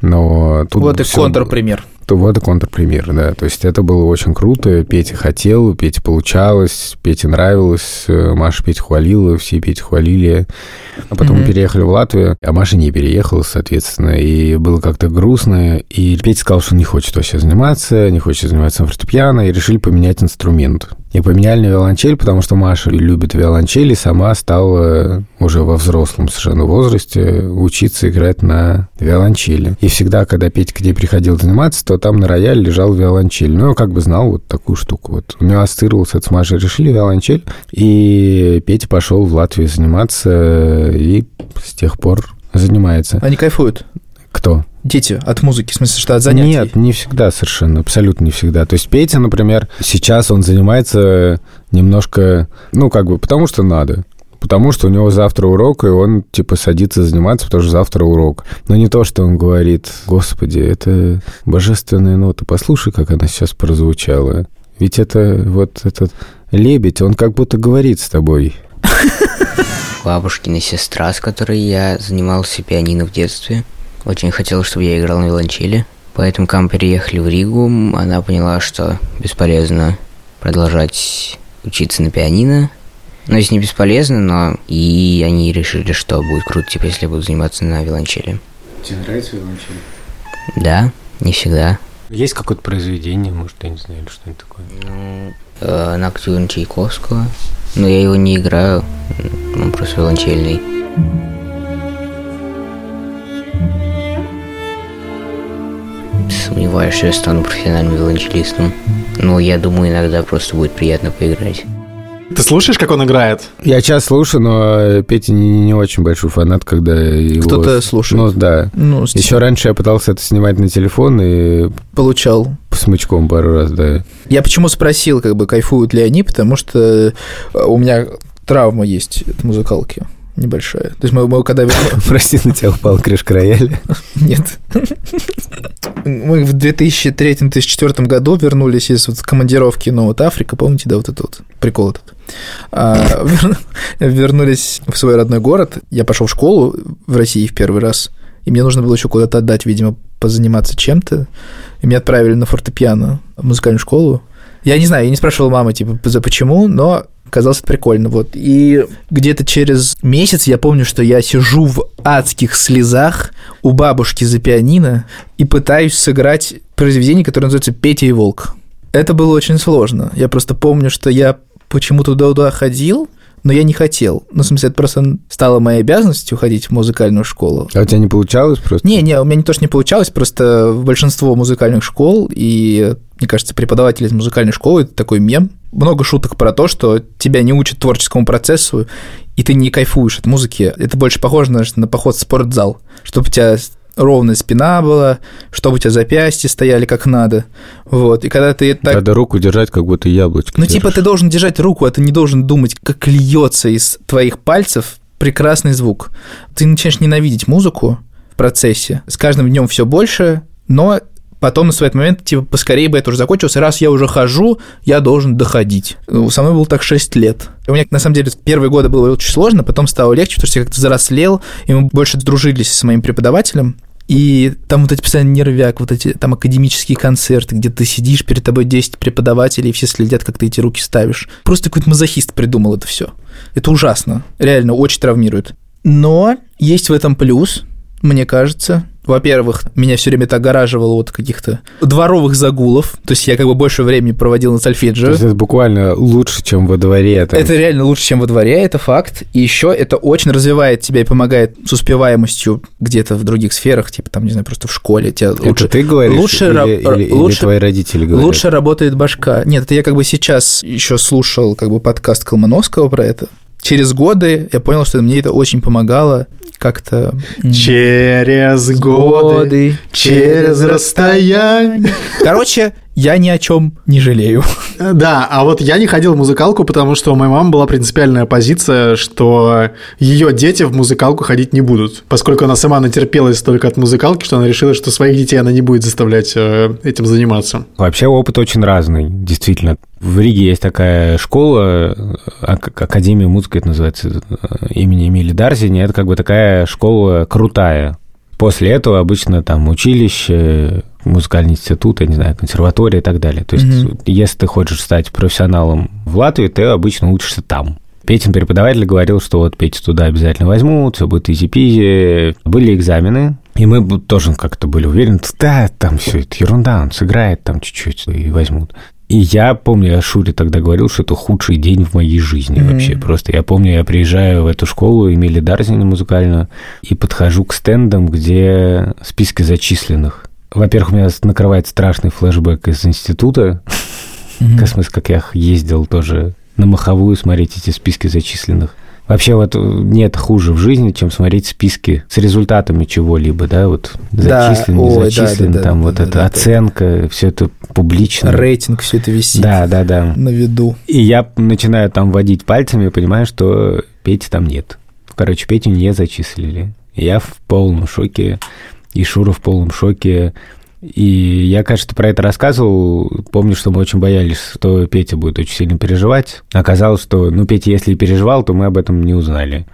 [0.00, 3.34] но тут Вот и контрпример то вот контрпример, да.
[3.34, 4.82] То есть это было очень круто.
[4.82, 10.48] Петя хотел, Пете получалось, Пете нравилось, Маша Петя хвалила, все Петя хвалили.
[11.08, 11.46] А потом mm-hmm.
[11.46, 15.76] переехали в Латвию, а Маша не переехала, соответственно, и было как-то грустно.
[15.88, 20.20] И Петя сказал, что не хочет вообще заниматься, не хочет заниматься фортепиано, и решили поменять
[20.20, 20.88] инструмент.
[21.12, 26.28] И поменяли на виолончель, потому что Маша любит виолончель и сама стала уже во взрослом
[26.28, 29.74] совершенно возрасте учиться играть на виолончели.
[29.80, 33.50] И всегда, когда Петя к ней приходил заниматься, то там на рояле лежал виолончель.
[33.50, 35.12] Ну, я как бы знал вот такую штуку.
[35.12, 37.44] Вот у него ассоциировался это с Машей, решили виолончель.
[37.72, 41.24] И Петя пошел в Латвию заниматься и
[41.62, 43.18] с тех пор занимается.
[43.22, 43.84] Они кайфуют?
[44.32, 44.64] Кто?
[44.82, 46.48] Дети от музыки, в смысле, что от занятий?
[46.48, 48.64] Нет, не всегда совершенно, абсолютно не всегда.
[48.64, 51.40] То есть Петя, например, сейчас он занимается
[51.70, 54.04] немножко, ну, как бы, потому что надо.
[54.40, 58.44] Потому что у него завтра урок, и он, типа, садится заниматься, потому что завтра урок.
[58.68, 64.46] Но не то, что он говорит, господи, это божественная нота, послушай, как она сейчас прозвучала.
[64.78, 66.12] Ведь это вот этот
[66.50, 68.56] лебедь, он как будто говорит с тобой.
[70.04, 73.62] Бабушкина сестра, с которой я занимался пианино в детстве,
[74.04, 75.86] очень хотела, чтобы я играл на виолончели.
[76.14, 79.96] Поэтому, когда мы переехали в Ригу, она поняла, что бесполезно
[80.40, 82.70] продолжать учиться на пианино.
[83.26, 87.22] Ну, если не бесполезно, но и они решили, что будет круто, типа, если я буду
[87.22, 88.40] заниматься на виолончели.
[88.82, 89.74] Тебе нравится виолончель?
[90.56, 91.78] Да, не всегда.
[92.08, 94.66] Есть какое-то произведение, может, я не знаю, или что-нибудь такое?
[94.82, 97.26] Ну, э, Ноктюрн Чайковского.
[97.76, 98.84] Но я его не играю,
[99.54, 101.39] он просто виолончельный.
[106.30, 108.72] Сомневаюсь, что я стану профессиональным виолончелистом.
[109.18, 111.64] Но я думаю, иногда просто будет приятно поиграть.
[112.34, 113.42] Ты слушаешь, как он играет?
[113.64, 117.42] Я сейчас слушаю, но Петя не, не очень большой фанат, когда его...
[117.42, 118.22] Кто-то слушает.
[118.22, 118.70] Ну, да.
[118.72, 121.70] Ну, Еще раньше я пытался это снимать на телефон и...
[121.94, 122.52] Получал.
[122.70, 124.04] Смычком пару раз, да.
[124.28, 127.12] Я почему спросил, как бы, кайфуют ли они, потому что
[127.52, 128.06] у меня
[128.46, 130.06] травма есть от музыкалки
[130.40, 130.90] небольшая.
[130.90, 131.66] То есть мы, мы когда...
[132.08, 133.80] Прости, на тебя упал крышка рояля?
[134.16, 134.58] Нет.
[136.04, 141.20] Мы в 2003-2004 году вернулись из вот командировки, ну, вот Африка, помните, да, вот этот
[141.20, 142.14] вот прикол этот.
[142.72, 143.58] А, вер...
[143.98, 145.78] Вернулись в свой родной город.
[145.90, 146.74] Я пошел в школу
[147.06, 148.10] в России в первый раз,
[148.44, 151.26] и мне нужно было еще куда-то отдать, видимо, позаниматься чем-то.
[151.82, 154.22] И меня отправили на фортепиано в музыкальную школу.
[154.64, 158.08] Я не знаю, я не спрашивал мамы, типа, за почему, но казалось это прикольно.
[158.08, 158.30] Вот.
[158.34, 164.38] И где-то через месяц я помню, что я сижу в адских слезах у бабушки за
[164.38, 165.06] пианино
[165.38, 168.54] и пытаюсь сыграть произведение, которое называется «Петя и волк».
[168.92, 170.10] Это было очень сложно.
[170.16, 171.38] Я просто помню, что я
[171.68, 173.08] почему-то туда ходил,
[173.42, 174.24] но я не хотел.
[174.32, 177.68] Ну, в смысле, это просто стало моей обязанностью ходить в музыкальную школу.
[177.74, 178.86] А у тебя не получалось просто?
[178.86, 183.28] Не, не, у меня не то, что не получалось, просто большинство музыкальных школ, и, мне
[183.28, 185.50] кажется, преподаватели из музыкальной школы– это такой мем.
[185.72, 188.86] Много шуток про то, что тебя не учат творческому процессу,
[189.36, 190.72] и ты не кайфуешь от музыки.
[190.76, 193.56] Это больше похоже на, на поход в спортзал, чтобы у тебя
[193.96, 195.18] ровная спина была,
[195.50, 197.44] чтобы у тебя запястья стояли как надо.
[197.84, 198.24] Вот.
[198.24, 198.94] И когда ты так...
[198.94, 200.80] Надо руку держать, как будто яблочко Ну, держишь.
[200.80, 204.96] типа, ты должен держать руку, а ты не должен думать, как льется из твоих пальцев
[205.18, 206.10] прекрасный звук.
[206.54, 207.98] Ты начинаешь ненавидеть музыку
[208.32, 209.02] в процессе.
[209.06, 211.00] С каждым днем все больше, но
[211.40, 215.00] потом на свой момент, типа, поскорее бы это уже закончилось, раз я уже хожу, я
[215.00, 215.96] должен доходить.
[216.06, 217.48] Ну, Со мной было так 6 лет.
[217.66, 220.58] У меня, на самом деле, первые годы было очень сложно, потом стало легче, потому что
[220.60, 223.76] я как-то взрослел, и мы больше дружились с моим преподавателем,
[224.10, 228.42] И там вот эти постоянно нервяк, вот эти там академические концерты, где ты сидишь, перед
[228.42, 231.28] тобой 10 преподавателей, и все следят, как ты эти руки ставишь.
[231.44, 233.10] Просто какой-то мазохист придумал это все.
[233.54, 234.24] Это ужасно.
[234.40, 235.54] Реально, очень травмирует.
[235.84, 237.62] Но есть в этом плюс,
[238.02, 238.84] мне кажется.
[239.06, 242.92] Во-первых, меня все время это огораживало от каких-то дворовых загулов.
[243.04, 245.06] То есть я как бы больше времени проводил на сольфеджио.
[245.06, 247.24] То есть это буквально лучше, чем во дворе.
[247.26, 247.40] там.
[247.40, 249.24] Это реально лучше, чем во дворе, это факт.
[249.32, 254.10] И еще это очень развивает тебя и помогает с успеваемостью где-то в других сферах, типа
[254.10, 255.10] там, не знаю, просто в школе.
[255.10, 258.24] Тебя Это лучше, ты говоришь лучше, или, раб- или- или лучше- твои родители говорят?
[258.26, 259.42] лучше работает башка.
[259.44, 263.26] Нет, это я как бы сейчас еще слушал как бы подкаст Колмановского про это.
[263.60, 266.26] Через годы я понял, что мне это очень помогало
[266.58, 267.14] как-то...
[267.42, 271.92] Через годы, через расстояние.
[272.22, 274.42] Короче, я ни о чем не жалею.
[274.78, 278.24] Да, а вот я не ходил в музыкалку, потому что у моей мамы была принципиальная
[278.26, 283.76] позиция, что ее дети в музыкалку ходить не будут, поскольку она сама натерпелась только от
[283.76, 287.66] музыкалки, что она решила, что своих детей она не будет заставлять э, этим заниматься.
[287.76, 289.76] Вообще опыт очень разный, действительно.
[290.00, 295.82] В Риге есть такая школа, э, ак- Академия музыки это называется, э, имени Эмили Дарзини.
[295.82, 297.98] Это как бы такая школа крутая.
[298.40, 303.44] После этого обычно там училище, музыкальный институт, я не знаю, консерватория и так далее.
[303.44, 303.98] То есть, Мгм.
[304.06, 307.76] если ты хочешь стать профессионалом в Латвии, ты обычно учишься там.
[308.06, 312.34] Петин преподаватель говорил, что вот Петю туда обязательно возьмут, все будет изи-пизи.
[312.46, 317.44] Были экзамены, и мы тоже как-то были уверены, да, там все это ерунда, он сыграет
[317.44, 318.72] там чуть-чуть и возьмут.
[319.10, 322.70] И я помню, я Шуре тогда говорил, что это худший день в моей жизни Мгм.
[322.70, 322.96] вообще.
[322.96, 326.48] Просто я помню, я приезжаю в эту школу, Эмили Дарзини музыкальную,
[326.82, 330.26] и подхожу к стендам, где списки зачисленных.
[330.52, 333.62] Во-первых, у меня накрывает страшный флешбэк из института.
[334.38, 338.76] В смысле, как я ездил тоже на маховую смотреть эти списки зачисленных.
[339.10, 343.92] Вообще вот э, нет хуже в жизни, чем смотреть списки с результатами чего-либо, да, вот
[344.12, 346.26] Да, зачислен, не ой, да, зачислен, да, да, там да, вот да, эта да, да.
[346.26, 348.30] оценка, все это публично.
[348.30, 350.12] Рейтинг, все это висит Да, да, да.
[350.14, 350.76] на виду.
[350.86, 354.78] И я начинаю там водить пальцами и понимаю, что Пети там нет.
[355.16, 356.72] Короче, Петю не зачислили.
[356.94, 358.38] Я в полном шоке,
[358.94, 360.34] и Шура в полном шоке.
[360.82, 363.24] И я, кажется, про это рассказывал.
[363.30, 366.42] Помню, что мы очень боялись, что Петя будет очень сильно переживать.
[366.52, 369.66] Оказалось, что, ну, Петя, если и переживал, то мы об этом не узнали.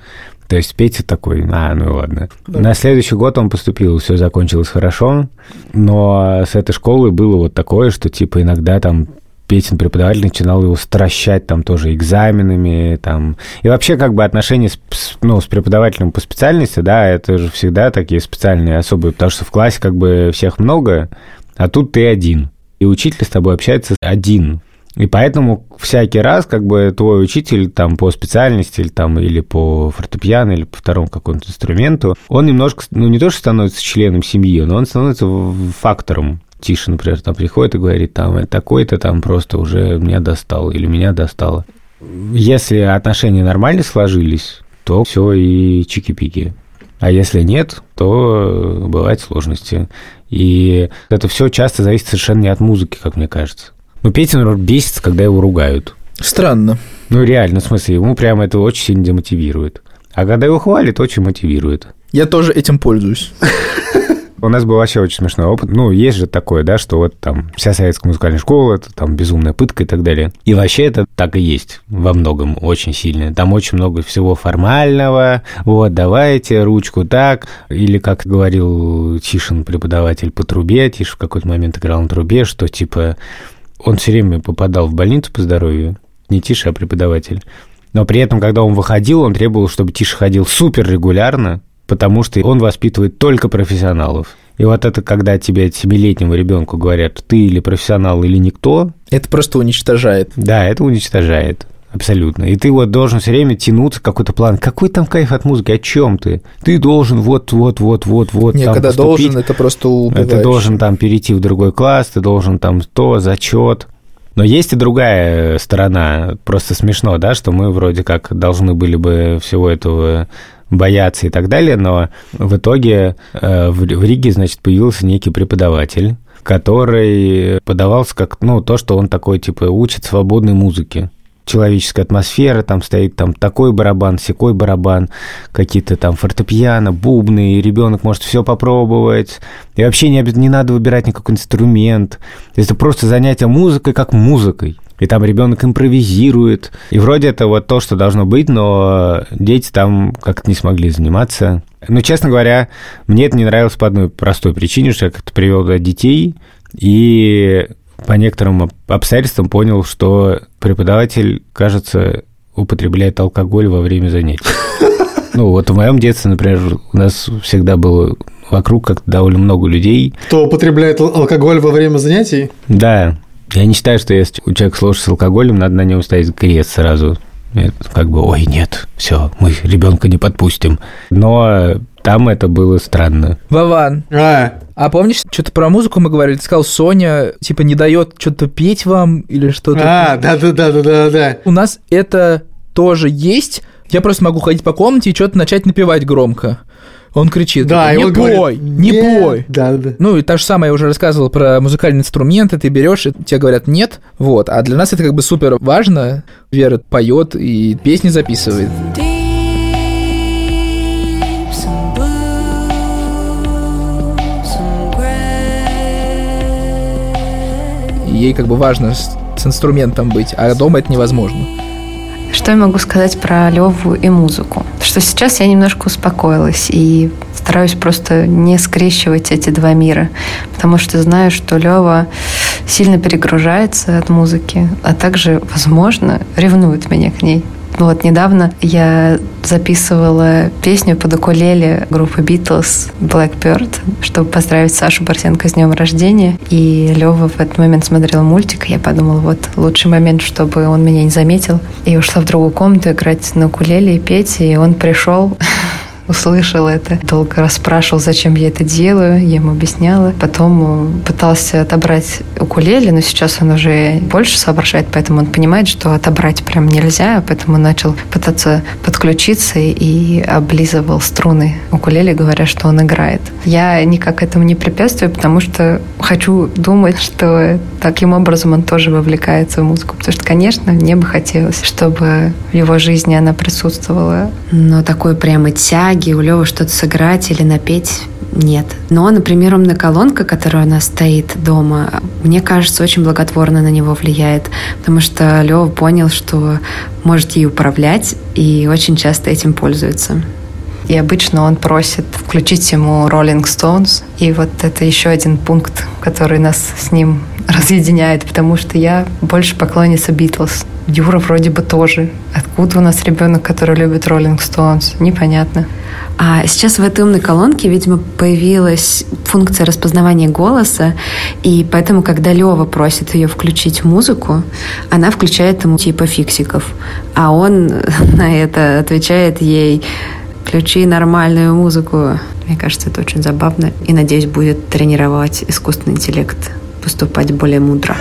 [0.48, 2.28] То есть Петя такой, а, ну ладно.
[2.46, 5.28] На следующий год он поступил, все закончилось хорошо,
[5.72, 9.08] но с этой школы было вот такое, что типа иногда там
[9.46, 13.36] Петин преподаватель начинал его стращать там тоже экзаменами, там.
[13.62, 14.78] И вообще как бы отношения с,
[15.22, 19.50] ну, с преподавателем по специальности, да, это же всегда такие специальные, особые, потому что в
[19.50, 21.08] классе как бы всех много,
[21.56, 22.50] а тут ты один.
[22.78, 24.60] И учитель с тобой общается один.
[24.96, 29.90] И поэтому всякий раз, как бы, твой учитель там по специальности или там или по
[29.90, 34.62] фортепиано, или по второму какому-то инструменту, он немножко, ну, не то, что становится членом семьи,
[34.62, 35.26] но он становится
[35.78, 36.40] фактором.
[36.66, 40.84] Тише, например, там приходит и говорит, там, «Э, такой-то там просто уже меня достал или
[40.86, 41.64] меня достало.
[42.32, 46.54] Если отношения нормально сложились, то все и чики-пики.
[46.98, 49.88] А если нет, то бывают сложности.
[50.28, 53.66] И это все часто зависит совершенно не от музыки, как мне кажется.
[54.02, 55.94] Ну, Петя, например, бесится, когда его ругают.
[56.18, 56.78] Странно.
[57.10, 59.82] Ну, реально, в смысле, ему прямо это очень сильно демотивирует.
[60.14, 61.86] А когда его хвалит, очень мотивирует.
[62.10, 63.32] Я тоже этим пользуюсь.
[64.40, 65.70] У нас был вообще очень смешной опыт.
[65.70, 69.52] Ну, есть же такое, да, что вот там вся советская музыкальная школа, это там безумная
[69.52, 70.32] пытка и так далее.
[70.44, 73.34] И вообще это так и есть во многом очень сильно.
[73.34, 75.42] Там очень много всего формального.
[75.64, 77.48] Вот, давайте ручку так.
[77.70, 82.68] Или, как говорил Тишин, преподаватель по трубе, Тиш в какой-то момент играл на трубе, что
[82.68, 83.16] типа
[83.78, 85.96] он все время попадал в больницу по здоровью.
[86.28, 87.42] Не Тиша, а преподаватель.
[87.92, 92.40] Но при этом, когда он выходил, он требовал, чтобы Тиша ходил супер регулярно, потому что
[92.40, 94.36] он воспитывает только профессионалов.
[94.58, 99.58] И вот это, когда тебе, семилетнему ребенку говорят, ты или профессионал, или никто, Это просто
[99.58, 100.32] уничтожает.
[100.36, 101.66] да, это уничтожает.
[101.92, 102.44] Абсолютно.
[102.44, 104.58] И ты вот должен все время тянуться какой-то план.
[104.58, 105.70] Какой там кайф от музыки?
[105.70, 106.42] О чем ты?
[106.62, 108.54] Ты должен вот, вот, вот, вот, вот.
[108.54, 109.26] Не, там когда поступить.
[109.26, 110.28] должен, это просто убиваешь.
[110.28, 113.86] Ты должен там перейти в другой класс, ты должен там то, зачет.
[114.34, 116.36] Но есть и другая сторона.
[116.44, 120.28] Просто смешно, да, что мы вроде как должны были бы всего этого
[120.70, 127.60] бояться и так далее, но в итоге э, в Риге, значит, появился некий преподаватель, который
[127.64, 131.10] подавался как, ну, то, что он такой, типа, учит свободной музыке
[131.46, 135.08] человеческая атмосфера, там стоит там такой барабан, секой барабан,
[135.52, 139.40] какие-то там фортепиано, бубны, и ребенок может все попробовать.
[139.76, 142.18] И вообще не, не надо выбирать никакой инструмент.
[142.56, 144.76] Это просто занятие музыкой как музыкой.
[144.98, 146.72] И там ребенок импровизирует.
[146.90, 151.62] И вроде это вот то, что должно быть, но дети там как-то не смогли заниматься.
[151.88, 152.68] Ну, честно говоря,
[153.06, 156.34] мне это не нравилось по одной простой причине, что я как-то привел туда детей,
[156.76, 157.66] и
[158.06, 162.22] по некоторым обстоятельствам понял, что преподаватель, кажется,
[162.54, 164.44] употребляет алкоголь во время занятий.
[165.34, 168.16] Ну, вот в моем детстве, например, у нас всегда было
[168.50, 170.14] вокруг как-то довольно много людей.
[170.28, 172.50] Кто употребляет ал- алкоголь во время занятий?
[172.68, 173.18] Да,
[173.52, 176.70] я не считаю, что если у человека сложно с алкоголем, надо на него ставить крест
[176.70, 177.16] сразу.
[177.54, 180.78] Это как бы, ой, нет, все, мы ребенка не подпустим.
[181.10, 183.38] Но там это было странно.
[183.48, 186.36] Вован, А, а помнишь, что-то про музыку мы говорили?
[186.36, 189.80] Ты сказал, Соня, типа, не дает что-то петь вам или что-то.
[189.82, 191.38] а, да-да-да-да-да.
[191.44, 192.42] У нас это
[192.74, 193.62] тоже есть.
[193.88, 196.58] Я просто могу ходить по комнате и что-то начать напевать громко.
[197.16, 199.22] Он кричит, Да, не пой, говорит, не «Нет».
[199.22, 199.44] пой.
[199.48, 199.94] Да-да.
[199.98, 203.40] Ну, и та же самое я уже рассказывал про музыкальные инструменты, ты берешь, и тебе
[203.40, 204.50] говорят нет, вот.
[204.50, 206.24] А для нас это как бы супер важно.
[206.52, 208.68] Вера поет и песни записывает.
[218.06, 221.46] Ей как бы важно с инструментом быть, а дома это невозможно.
[222.36, 224.66] Что я могу сказать про Леву и музыку?
[224.82, 230.10] Что сейчас я немножко успокоилась и стараюсь просто не скрещивать эти два мира,
[230.54, 232.06] потому что знаю, что Лева
[232.68, 237.42] сильно перегружается от музыки, а также, возможно, ревнует меня к ней.
[237.78, 245.52] Вот недавно я записывала песню под укулеле группы Beatles Blackbird, чтобы поздравить Сашу Барсенко с
[245.52, 246.38] днем рождения.
[246.50, 250.84] И Лева в этот момент смотрел мультик, и я подумала, вот лучший момент, чтобы он
[250.84, 251.60] меня не заметил.
[251.84, 255.36] И ушла в другую комнату играть на укулеле и петь, и он пришел
[256.08, 260.12] услышал это, долго расспрашивал, зачем я это делаю, я ему объясняла.
[260.20, 265.92] Потом э, пытался отобрать укулеле, но сейчас он уже больше соображает, поэтому он понимает, что
[265.92, 273.20] отобрать прям нельзя, поэтому начал пытаться подключиться и облизывал струны укулеле, говоря, что он играет.
[273.44, 279.62] Я никак этому не препятствую, потому что хочу думать, что таким образом он тоже вовлекается
[279.62, 279.96] в музыку.
[279.96, 284.30] Потому что, конечно, мне бы хотелось, чтобы в его жизни она присутствовала.
[284.50, 288.66] Но такой прямо тяги у Лёвы что-то сыграть или напеть нет.
[288.90, 289.76] Но, например, умная
[290.24, 295.68] которая у нас стоит дома, мне кажется, очень благотворно на него влияет, потому что Лёва
[295.68, 296.58] понял, что
[297.04, 300.22] может ей управлять и очень часто этим пользуется.
[300.88, 304.02] И обычно он просит включить ему Rolling Stones.
[304.18, 309.56] И вот это еще один пункт, который нас с ним разъединяет, потому что я больше
[309.56, 310.64] поклонница Битлз.
[310.86, 312.10] Юра вроде бы тоже.
[312.34, 314.94] Откуда у нас ребенок, который любит Rolling Stones?
[315.00, 315.66] Непонятно.
[316.18, 320.94] А сейчас в этой умной колонке, видимо, появилась функция распознавания голоса,
[321.42, 324.42] и поэтому, когда Лева просит ее включить музыку,
[324.88, 326.72] она включает ему типа фиксиков,
[327.14, 327.66] а он
[328.14, 329.82] на это отвечает ей
[330.44, 332.18] включи нормальную музыку.
[332.46, 333.72] Мне кажется, это очень забавно.
[333.86, 337.96] И, надеюсь, будет тренировать искусственный интеллект поступать более мудро.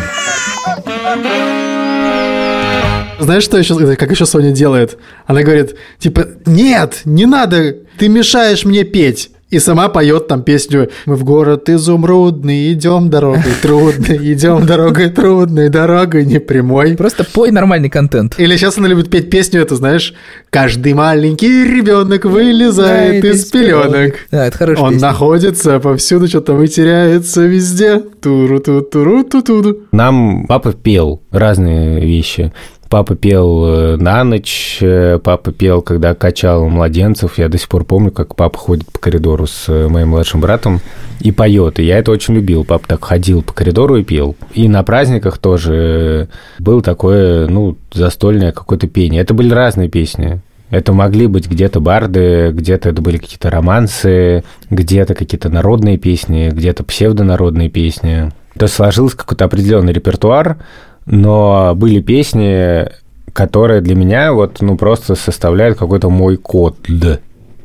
[3.20, 4.98] Знаешь, что еще, как еще Соня делает?
[5.26, 9.32] Она говорит, типа, нет, не надо, ты мешаешь мне петь.
[9.52, 15.70] И сама поет там песню «Мы в город изумрудный, идем дорогой трудной, идем дорогой трудной,
[15.70, 16.98] дорогой непрямой».
[16.98, 18.36] Просто пой нормальный контент.
[18.40, 20.16] Или сейчас она любит петь песню эту, знаешь,
[20.50, 24.16] «Каждый маленький ребенок вылезает Да, из пеленок».
[24.32, 25.08] Да, это хорошая Он песня.
[25.10, 28.00] находится повсюду, что-то вытеряется везде.
[28.00, 32.52] туру ту туру ту туду Нам папа пел разные вещи.
[32.90, 37.38] Папа пел э, на ночь, э, папа пел, когда качал младенцев.
[37.40, 40.82] Я до сих пор помню, как папа ходит по коридору с э, моим младшим братом
[41.20, 41.80] и поет.
[41.80, 42.64] И я это очень любил.
[42.64, 44.36] Папа так ходил по коридору и пел.
[44.54, 46.30] И на праздниках тоже
[46.60, 49.22] было такое, ну, застольное какое-то пение.
[49.22, 50.42] Это были разные песни.
[50.70, 56.84] Это могли быть где-то барды, где-то это были какие-то романсы, где-то какие-то народные песни, где-то
[56.84, 58.32] псевдонародные песни.
[58.58, 60.58] То есть сложился какой-то определенный репертуар,
[61.06, 62.88] но были песни,
[63.34, 66.78] которые для меня вот, ну, просто составляют какой-то мой код.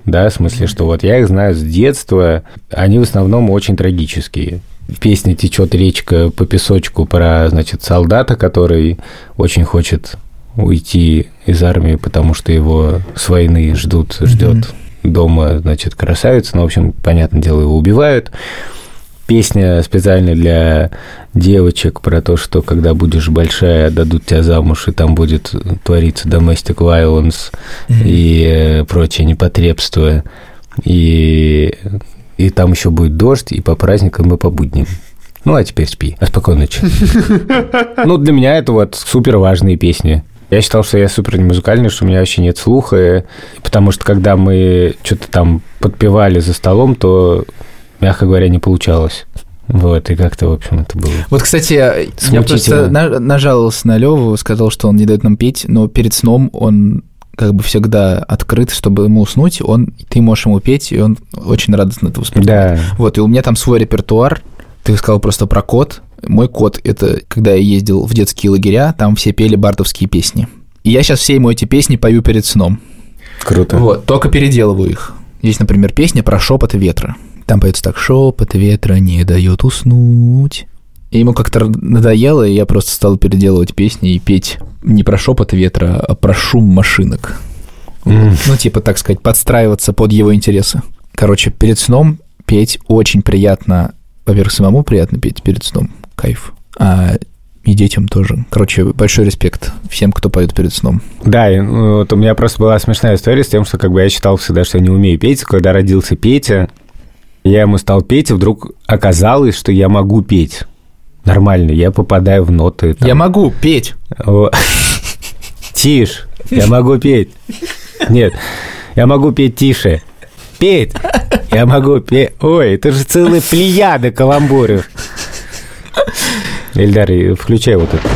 [0.04, 4.60] Да, в смысле, что вот я их знаю с детства, они в основном очень трагические.
[4.88, 8.98] В песне течет речка по песочку про, значит, солдата, который
[9.36, 10.16] очень хочет
[10.56, 14.74] уйти из армии, потому что его с войны ждут, ждет
[15.04, 16.56] дома, значит, красавица.
[16.56, 18.32] Ну, в общем, понятное дело, его убивают.
[19.30, 20.90] Песня специально для
[21.34, 25.54] девочек про то, что когда будешь большая, отдадут тебя замуж, и там будет
[25.84, 27.52] твориться domestic violence
[27.88, 30.24] и э, прочее непотребство.
[30.82, 31.72] И,
[32.38, 34.86] и там еще будет дождь, и по праздникам, и по будням.
[35.44, 36.16] Ну, а теперь спи.
[36.18, 36.80] А спокойной ночи.
[38.04, 40.24] Ну, для меня это вот супер важные песни.
[40.50, 43.24] Я считал, что я супер не музыкальный, что у меня вообще нет слуха,
[43.62, 47.44] потому что когда мы что-то там подпевали за столом, то,
[48.00, 49.26] мягко говоря, не получалось.
[49.68, 51.12] Вот, и как-то, в общем, это было.
[51.30, 55.64] Вот, кстати, я просто на- нажаловался на Леву, сказал, что он не дает нам петь,
[55.68, 57.04] но перед сном он
[57.36, 61.74] как бы всегда открыт, чтобы ему уснуть, он, ты можешь ему петь, и он очень
[61.74, 62.78] радостно это воспринимает.
[62.78, 62.96] Да.
[62.98, 64.42] Вот, и у меня там свой репертуар.
[64.82, 66.02] Ты сказал просто про кот.
[66.26, 70.48] Мой кот– это когда я ездил в детские лагеря, там все пели бардовские песни.
[70.84, 72.80] И я сейчас все ему эти песни пою перед сном.
[73.40, 73.78] Круто.
[73.78, 75.14] Вот, только переделываю их.
[75.42, 77.16] Есть, например, песня про шепот ветра.
[77.50, 80.68] Там поется так «Шепот ветра не дает уснуть».
[81.10, 85.52] И ему как-то надоело, и я просто стал переделывать песни и петь не про шепот
[85.52, 87.40] ветра, а про шум машинок.
[88.04, 88.36] М.
[88.46, 90.82] Ну, типа, так сказать, подстраиваться под его интересы.
[91.12, 93.94] Короче, перед сном петь очень приятно.
[94.26, 95.90] Во-первых, самому приятно петь перед сном.
[96.14, 96.52] Кайф.
[96.78, 97.16] А
[97.64, 98.46] и детям тоже.
[98.50, 101.02] Короче, большой респект всем, кто поет перед сном.
[101.24, 104.02] Да, и, ну, вот у меня просто была смешная история с тем, что как бы
[104.02, 105.42] я считал всегда, что я не умею петь.
[105.42, 106.70] Когда родился Петя,
[107.44, 110.62] я ему стал петь, и вдруг оказалось, что я могу петь.
[111.24, 112.94] Нормально, я попадаю в ноты.
[112.94, 113.06] там.
[113.06, 113.94] Я могу петь.
[115.74, 117.30] Тише, я могу петь.
[118.08, 118.34] Нет,
[118.96, 120.02] я могу петь тише.
[120.58, 120.92] Петь,
[121.52, 122.32] я могу петь.
[122.40, 124.90] Ой, это же целая плеяда каламбуров.
[126.74, 128.08] Эльдар, включай вот это.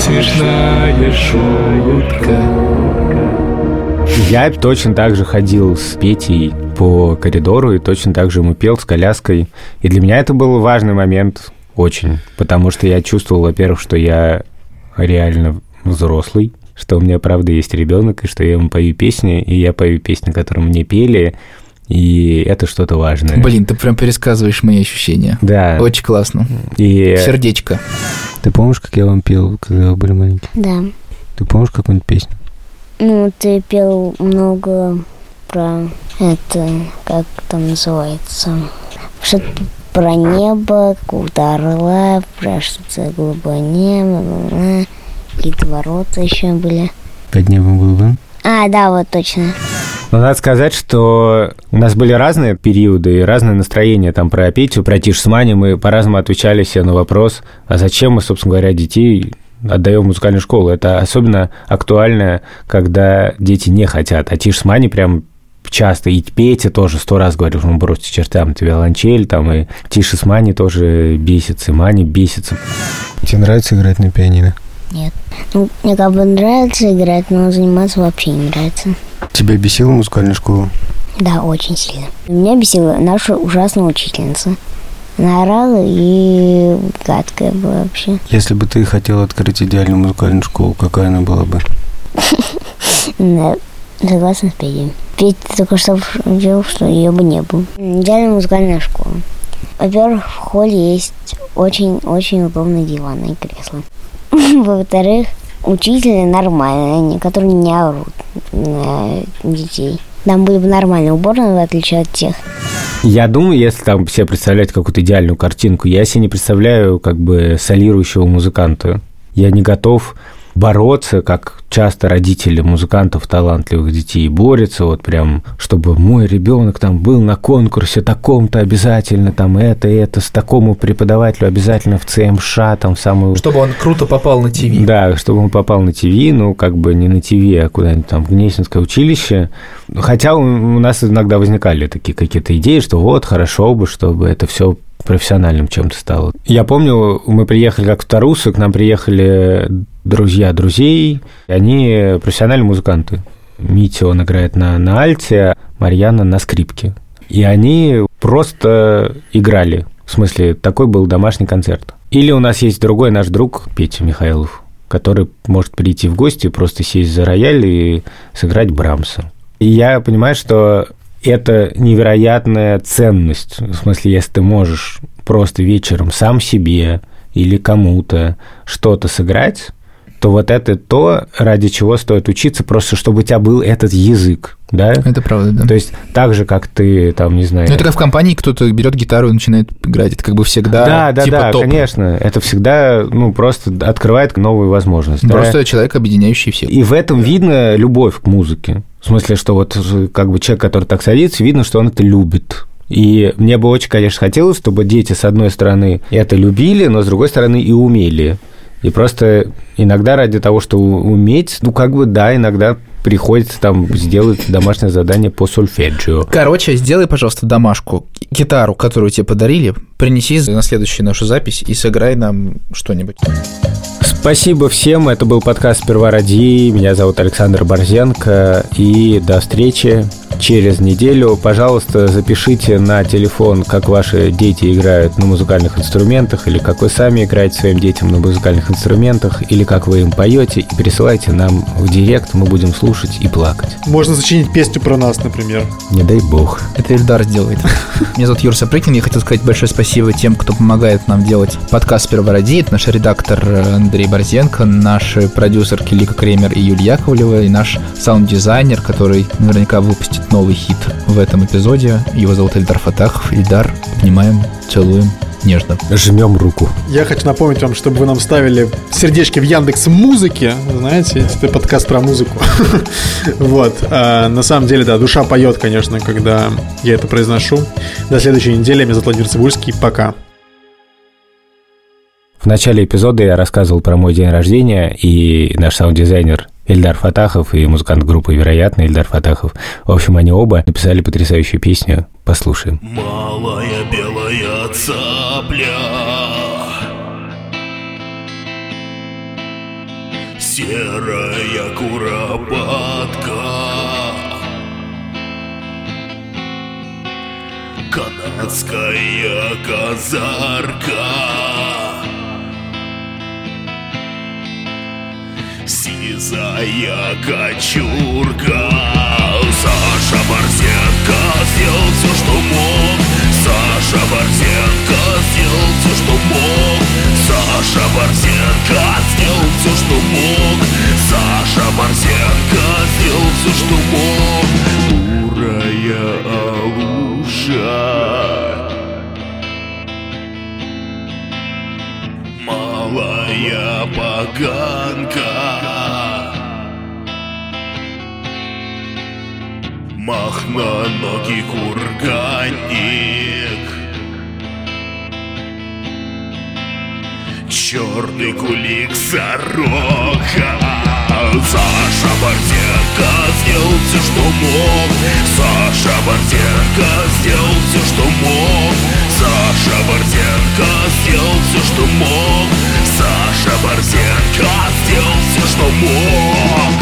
[0.00, 2.42] Смешная шутка.
[4.28, 6.52] Я точно так же ходил с Петей
[6.82, 9.46] по коридору и точно так же ему пел с коляской.
[9.82, 14.42] И для меня это был важный момент очень, потому что я чувствовал, во-первых, что я
[14.96, 19.60] реально взрослый, что у меня, правда, есть ребенок, и что я ему пою песни, и
[19.60, 21.36] я пою песни, которые мне пели,
[21.86, 23.36] и это что-то важное.
[23.36, 25.38] Блин, ты прям пересказываешь мои ощущения.
[25.40, 25.78] Да.
[25.80, 26.48] Очень классно.
[26.78, 27.78] И Сердечко.
[28.42, 30.50] ты помнишь, как я вам пел, когда вы были маленькие?
[30.54, 30.82] Да.
[31.36, 32.32] Ты помнишь какую-нибудь песню?
[32.98, 34.98] Ну, ты пел много
[35.52, 35.82] про
[36.18, 36.68] это,
[37.04, 38.50] как там называется,
[39.22, 39.44] что-то
[39.92, 44.84] про небо, какого-то орла, про что-то голубое небо, бла-бла.
[45.36, 46.90] какие-то ворота еще были.
[47.30, 48.18] Под небом голубым?
[48.44, 49.52] А, да, вот точно.
[50.10, 54.82] Но надо сказать, что у нас были разные периоды и разные настроения там про Петю,
[54.82, 55.54] про Тиш с Мани.
[55.54, 59.34] Мы по-разному отвечали себе на вопрос, а зачем мы, собственно говоря, детей
[59.68, 60.70] отдаем в музыкальную школу.
[60.70, 64.32] Это особенно актуально, когда дети не хотят.
[64.32, 65.24] А Тиш с Мани прям
[65.70, 69.66] часто, и Петя тоже сто раз говорил, что он бросьте чертям, ты виолончель, там, и
[69.88, 72.56] Тиша с Мани тоже бесится, и Мани бесится.
[73.26, 74.54] Тебе нравится играть на пианино?
[74.90, 75.12] Нет.
[75.54, 78.90] Ну, мне как бы нравится играть, но заниматься вообще не нравится.
[79.32, 80.68] Тебя бесила музыкальная школа?
[81.18, 82.06] Да, очень сильно.
[82.28, 84.56] Меня бесила наша ужасная учительница.
[85.18, 88.18] Она орала и гадкая была вообще.
[88.28, 91.60] Если бы ты хотел открыть идеальную музыкальную школу, какая она была бы?
[93.18, 93.56] Да,
[94.00, 94.92] согласна с Петей.
[95.16, 97.64] Петя только что говорил, что ее бы не было.
[97.76, 99.14] Идеальная музыкальная школа.
[99.78, 101.12] Во-первых, в холле есть
[101.54, 103.82] очень-очень удобные диваны и кресла.
[104.30, 105.28] Во-вторых,
[105.64, 108.12] учителя нормальные, они, которые не орут
[108.52, 110.00] на детей.
[110.24, 112.36] Там были бы нормальные уборные, в отличие от тех.
[113.02, 117.56] Я думаю, если там себе представлять какую-то идеальную картинку, я себе не представляю как бы
[117.58, 119.00] солирующего музыканта.
[119.34, 120.14] Я не готов
[120.54, 127.20] бороться, как часто родители музыкантов, талантливых детей борются, вот прям, чтобы мой ребенок там был
[127.22, 133.00] на конкурсе таком-то обязательно, там это, это, с такому преподавателю обязательно в ЦМШ, там в
[133.00, 133.36] самую...
[133.36, 134.84] Чтобы он круто попал на ТВ.
[134.84, 138.24] Да, чтобы он попал на ТВ, ну, как бы не на ТВ, а куда-нибудь там
[138.24, 139.50] в Гнесинское училище.
[139.94, 140.42] Хотя у,
[140.78, 145.96] нас иногда возникали такие какие-то идеи, что вот, хорошо бы, чтобы это все профессиональным чем-то
[145.96, 146.32] стало.
[146.44, 149.68] Я помню, мы приехали как в Тарусу, к нам приехали
[150.04, 153.20] друзья друзей, они профессиональные музыканты.
[153.58, 156.94] Митя, он играет на, на альте, Марьяна на скрипке.
[157.28, 159.86] И они просто играли.
[160.04, 161.94] В смысле, такой был домашний концерт.
[162.10, 166.82] Или у нас есть другой наш друг, Петя Михайлов, который может прийти в гости, просто
[166.82, 168.02] сесть за рояль и
[168.34, 169.32] сыграть Брамса.
[169.58, 170.88] И я понимаю, что
[171.24, 173.60] это невероятная ценность.
[173.60, 177.00] В смысле, если ты можешь просто вечером сам себе
[177.32, 179.70] или кому-то что-то сыграть,
[180.22, 184.56] то вот это то, ради чего стоит учиться, просто чтобы у тебя был этот язык,
[184.70, 184.92] да?
[184.92, 185.66] Это правда, да.
[185.66, 187.66] То есть так же, как ты, там, не знаю...
[187.68, 190.12] Ну, это как в компании кто-то берет гитару и начинает играть.
[190.12, 191.62] Это как бы всегда да, да, типа да, топ.
[191.62, 192.16] конечно.
[192.20, 195.26] Это всегда, ну, просто открывает новые возможности.
[195.26, 195.34] да.
[195.34, 196.70] Просто человек, объединяющий всех.
[196.70, 198.84] И в этом видно любовь к музыке.
[199.00, 199.76] В смысле, что вот
[200.14, 202.64] как бы человек, который так садится, видно, что он это любит.
[202.88, 207.06] И мне бы очень, конечно, хотелось, чтобы дети, с одной стороны, это любили, но с
[207.06, 208.38] другой стороны и умели.
[208.82, 214.50] И просто иногда ради того, чтобы уметь, ну, как бы, да, иногда приходится там сделать
[214.50, 216.24] домашнее задание по сольфеджио.
[216.30, 218.06] Короче, сделай, пожалуйста, домашку.
[218.30, 223.16] Гитару, которую тебе подарили, принеси на следующую нашу запись и сыграй нам что-нибудь.
[224.22, 225.08] Спасибо всем.
[225.08, 226.70] Это был подкаст «Сперва ради».
[226.70, 228.66] Меня зовут Александр Борзенко.
[228.76, 230.06] И до встречи
[230.42, 231.36] через неделю.
[231.36, 237.24] Пожалуйста, запишите на телефон, как ваши дети играют на музыкальных инструментах, или как вы сами
[237.24, 241.88] играете своим детям на музыкальных инструментах, или как вы им поете, и присылайте нам в
[241.88, 243.76] директ, мы будем слушать и плакать.
[243.86, 245.64] Можно сочинить песню про нас, например.
[245.90, 246.60] Не дай бог.
[246.76, 247.58] Это Эльдар сделает.
[248.16, 248.92] Меня зовут Юр Сапрыкин.
[248.92, 252.60] Я хотел сказать большое спасибо тем, кто помогает нам делать подкаст «Сперва ради».
[252.60, 257.78] Это наш редактор э, Андрей Борзенко, наши продюсерки Лика Кремер и Юлия Яковлева, и наш
[257.98, 262.00] саунд-дизайнер, который наверняка выпустит новый хит в этом эпизоде.
[262.12, 263.32] Его зовут Эльдар Фатахов.
[263.32, 265.10] Эльдар, обнимаем, целуем
[265.44, 265.76] нежно.
[265.90, 266.68] Жмем руку.
[266.88, 271.86] Я хочу напомнить вам, чтобы вы нам ставили сердечки в Яндекс Музыке, знаете, это подкаст
[271.86, 272.38] про музыку.
[273.38, 273.76] Вот.
[273.90, 276.50] А, На самом деле, да, душа поет, конечно, когда
[276.82, 277.64] я это произношу.
[278.10, 278.84] До следующей недели.
[278.84, 279.72] Меня зовут Владимир Цибульский.
[279.80, 280.14] Пока.
[282.40, 287.66] В начале эпизода я рассказывал про мой день рождения, и наш саунд-дизайнер Ильдар Фатахов и
[287.66, 289.54] музыкант группы «Вероятно» Ильдар Фатахов.
[289.84, 292.06] В общем, они оба написали потрясающую песню.
[292.24, 292.78] Послушаем.
[292.82, 295.66] Малая белая цапля
[300.38, 303.32] Серая куропатка
[307.90, 310.92] Канадская казарка
[315.72, 318.68] Сизая кочурка.
[319.62, 323.00] Саша Борзенко сделал все, что мог.
[323.42, 325.00] Саша Борзенко
[325.32, 326.82] сделал все, что мог.
[327.26, 328.82] Саша Борзенко
[329.14, 330.58] сделал все, что мог.
[331.08, 334.46] Саша Борзенко сделал все, что мог.
[335.30, 335.72] Бурая
[343.42, 345.20] моя поганка.
[349.96, 352.72] Махноногий курганник
[357.48, 360.58] Черный кулик сорока
[361.50, 364.90] Саша Борденко сделал все, что мог.
[365.36, 366.90] Саша Борденко
[367.20, 368.74] сделал все, что мог.
[369.18, 370.70] Саша Борденко
[371.04, 372.81] сделал все, что мог.
[372.98, 374.50] Саша Борзенко
[374.84, 376.81] сделал все, что мог.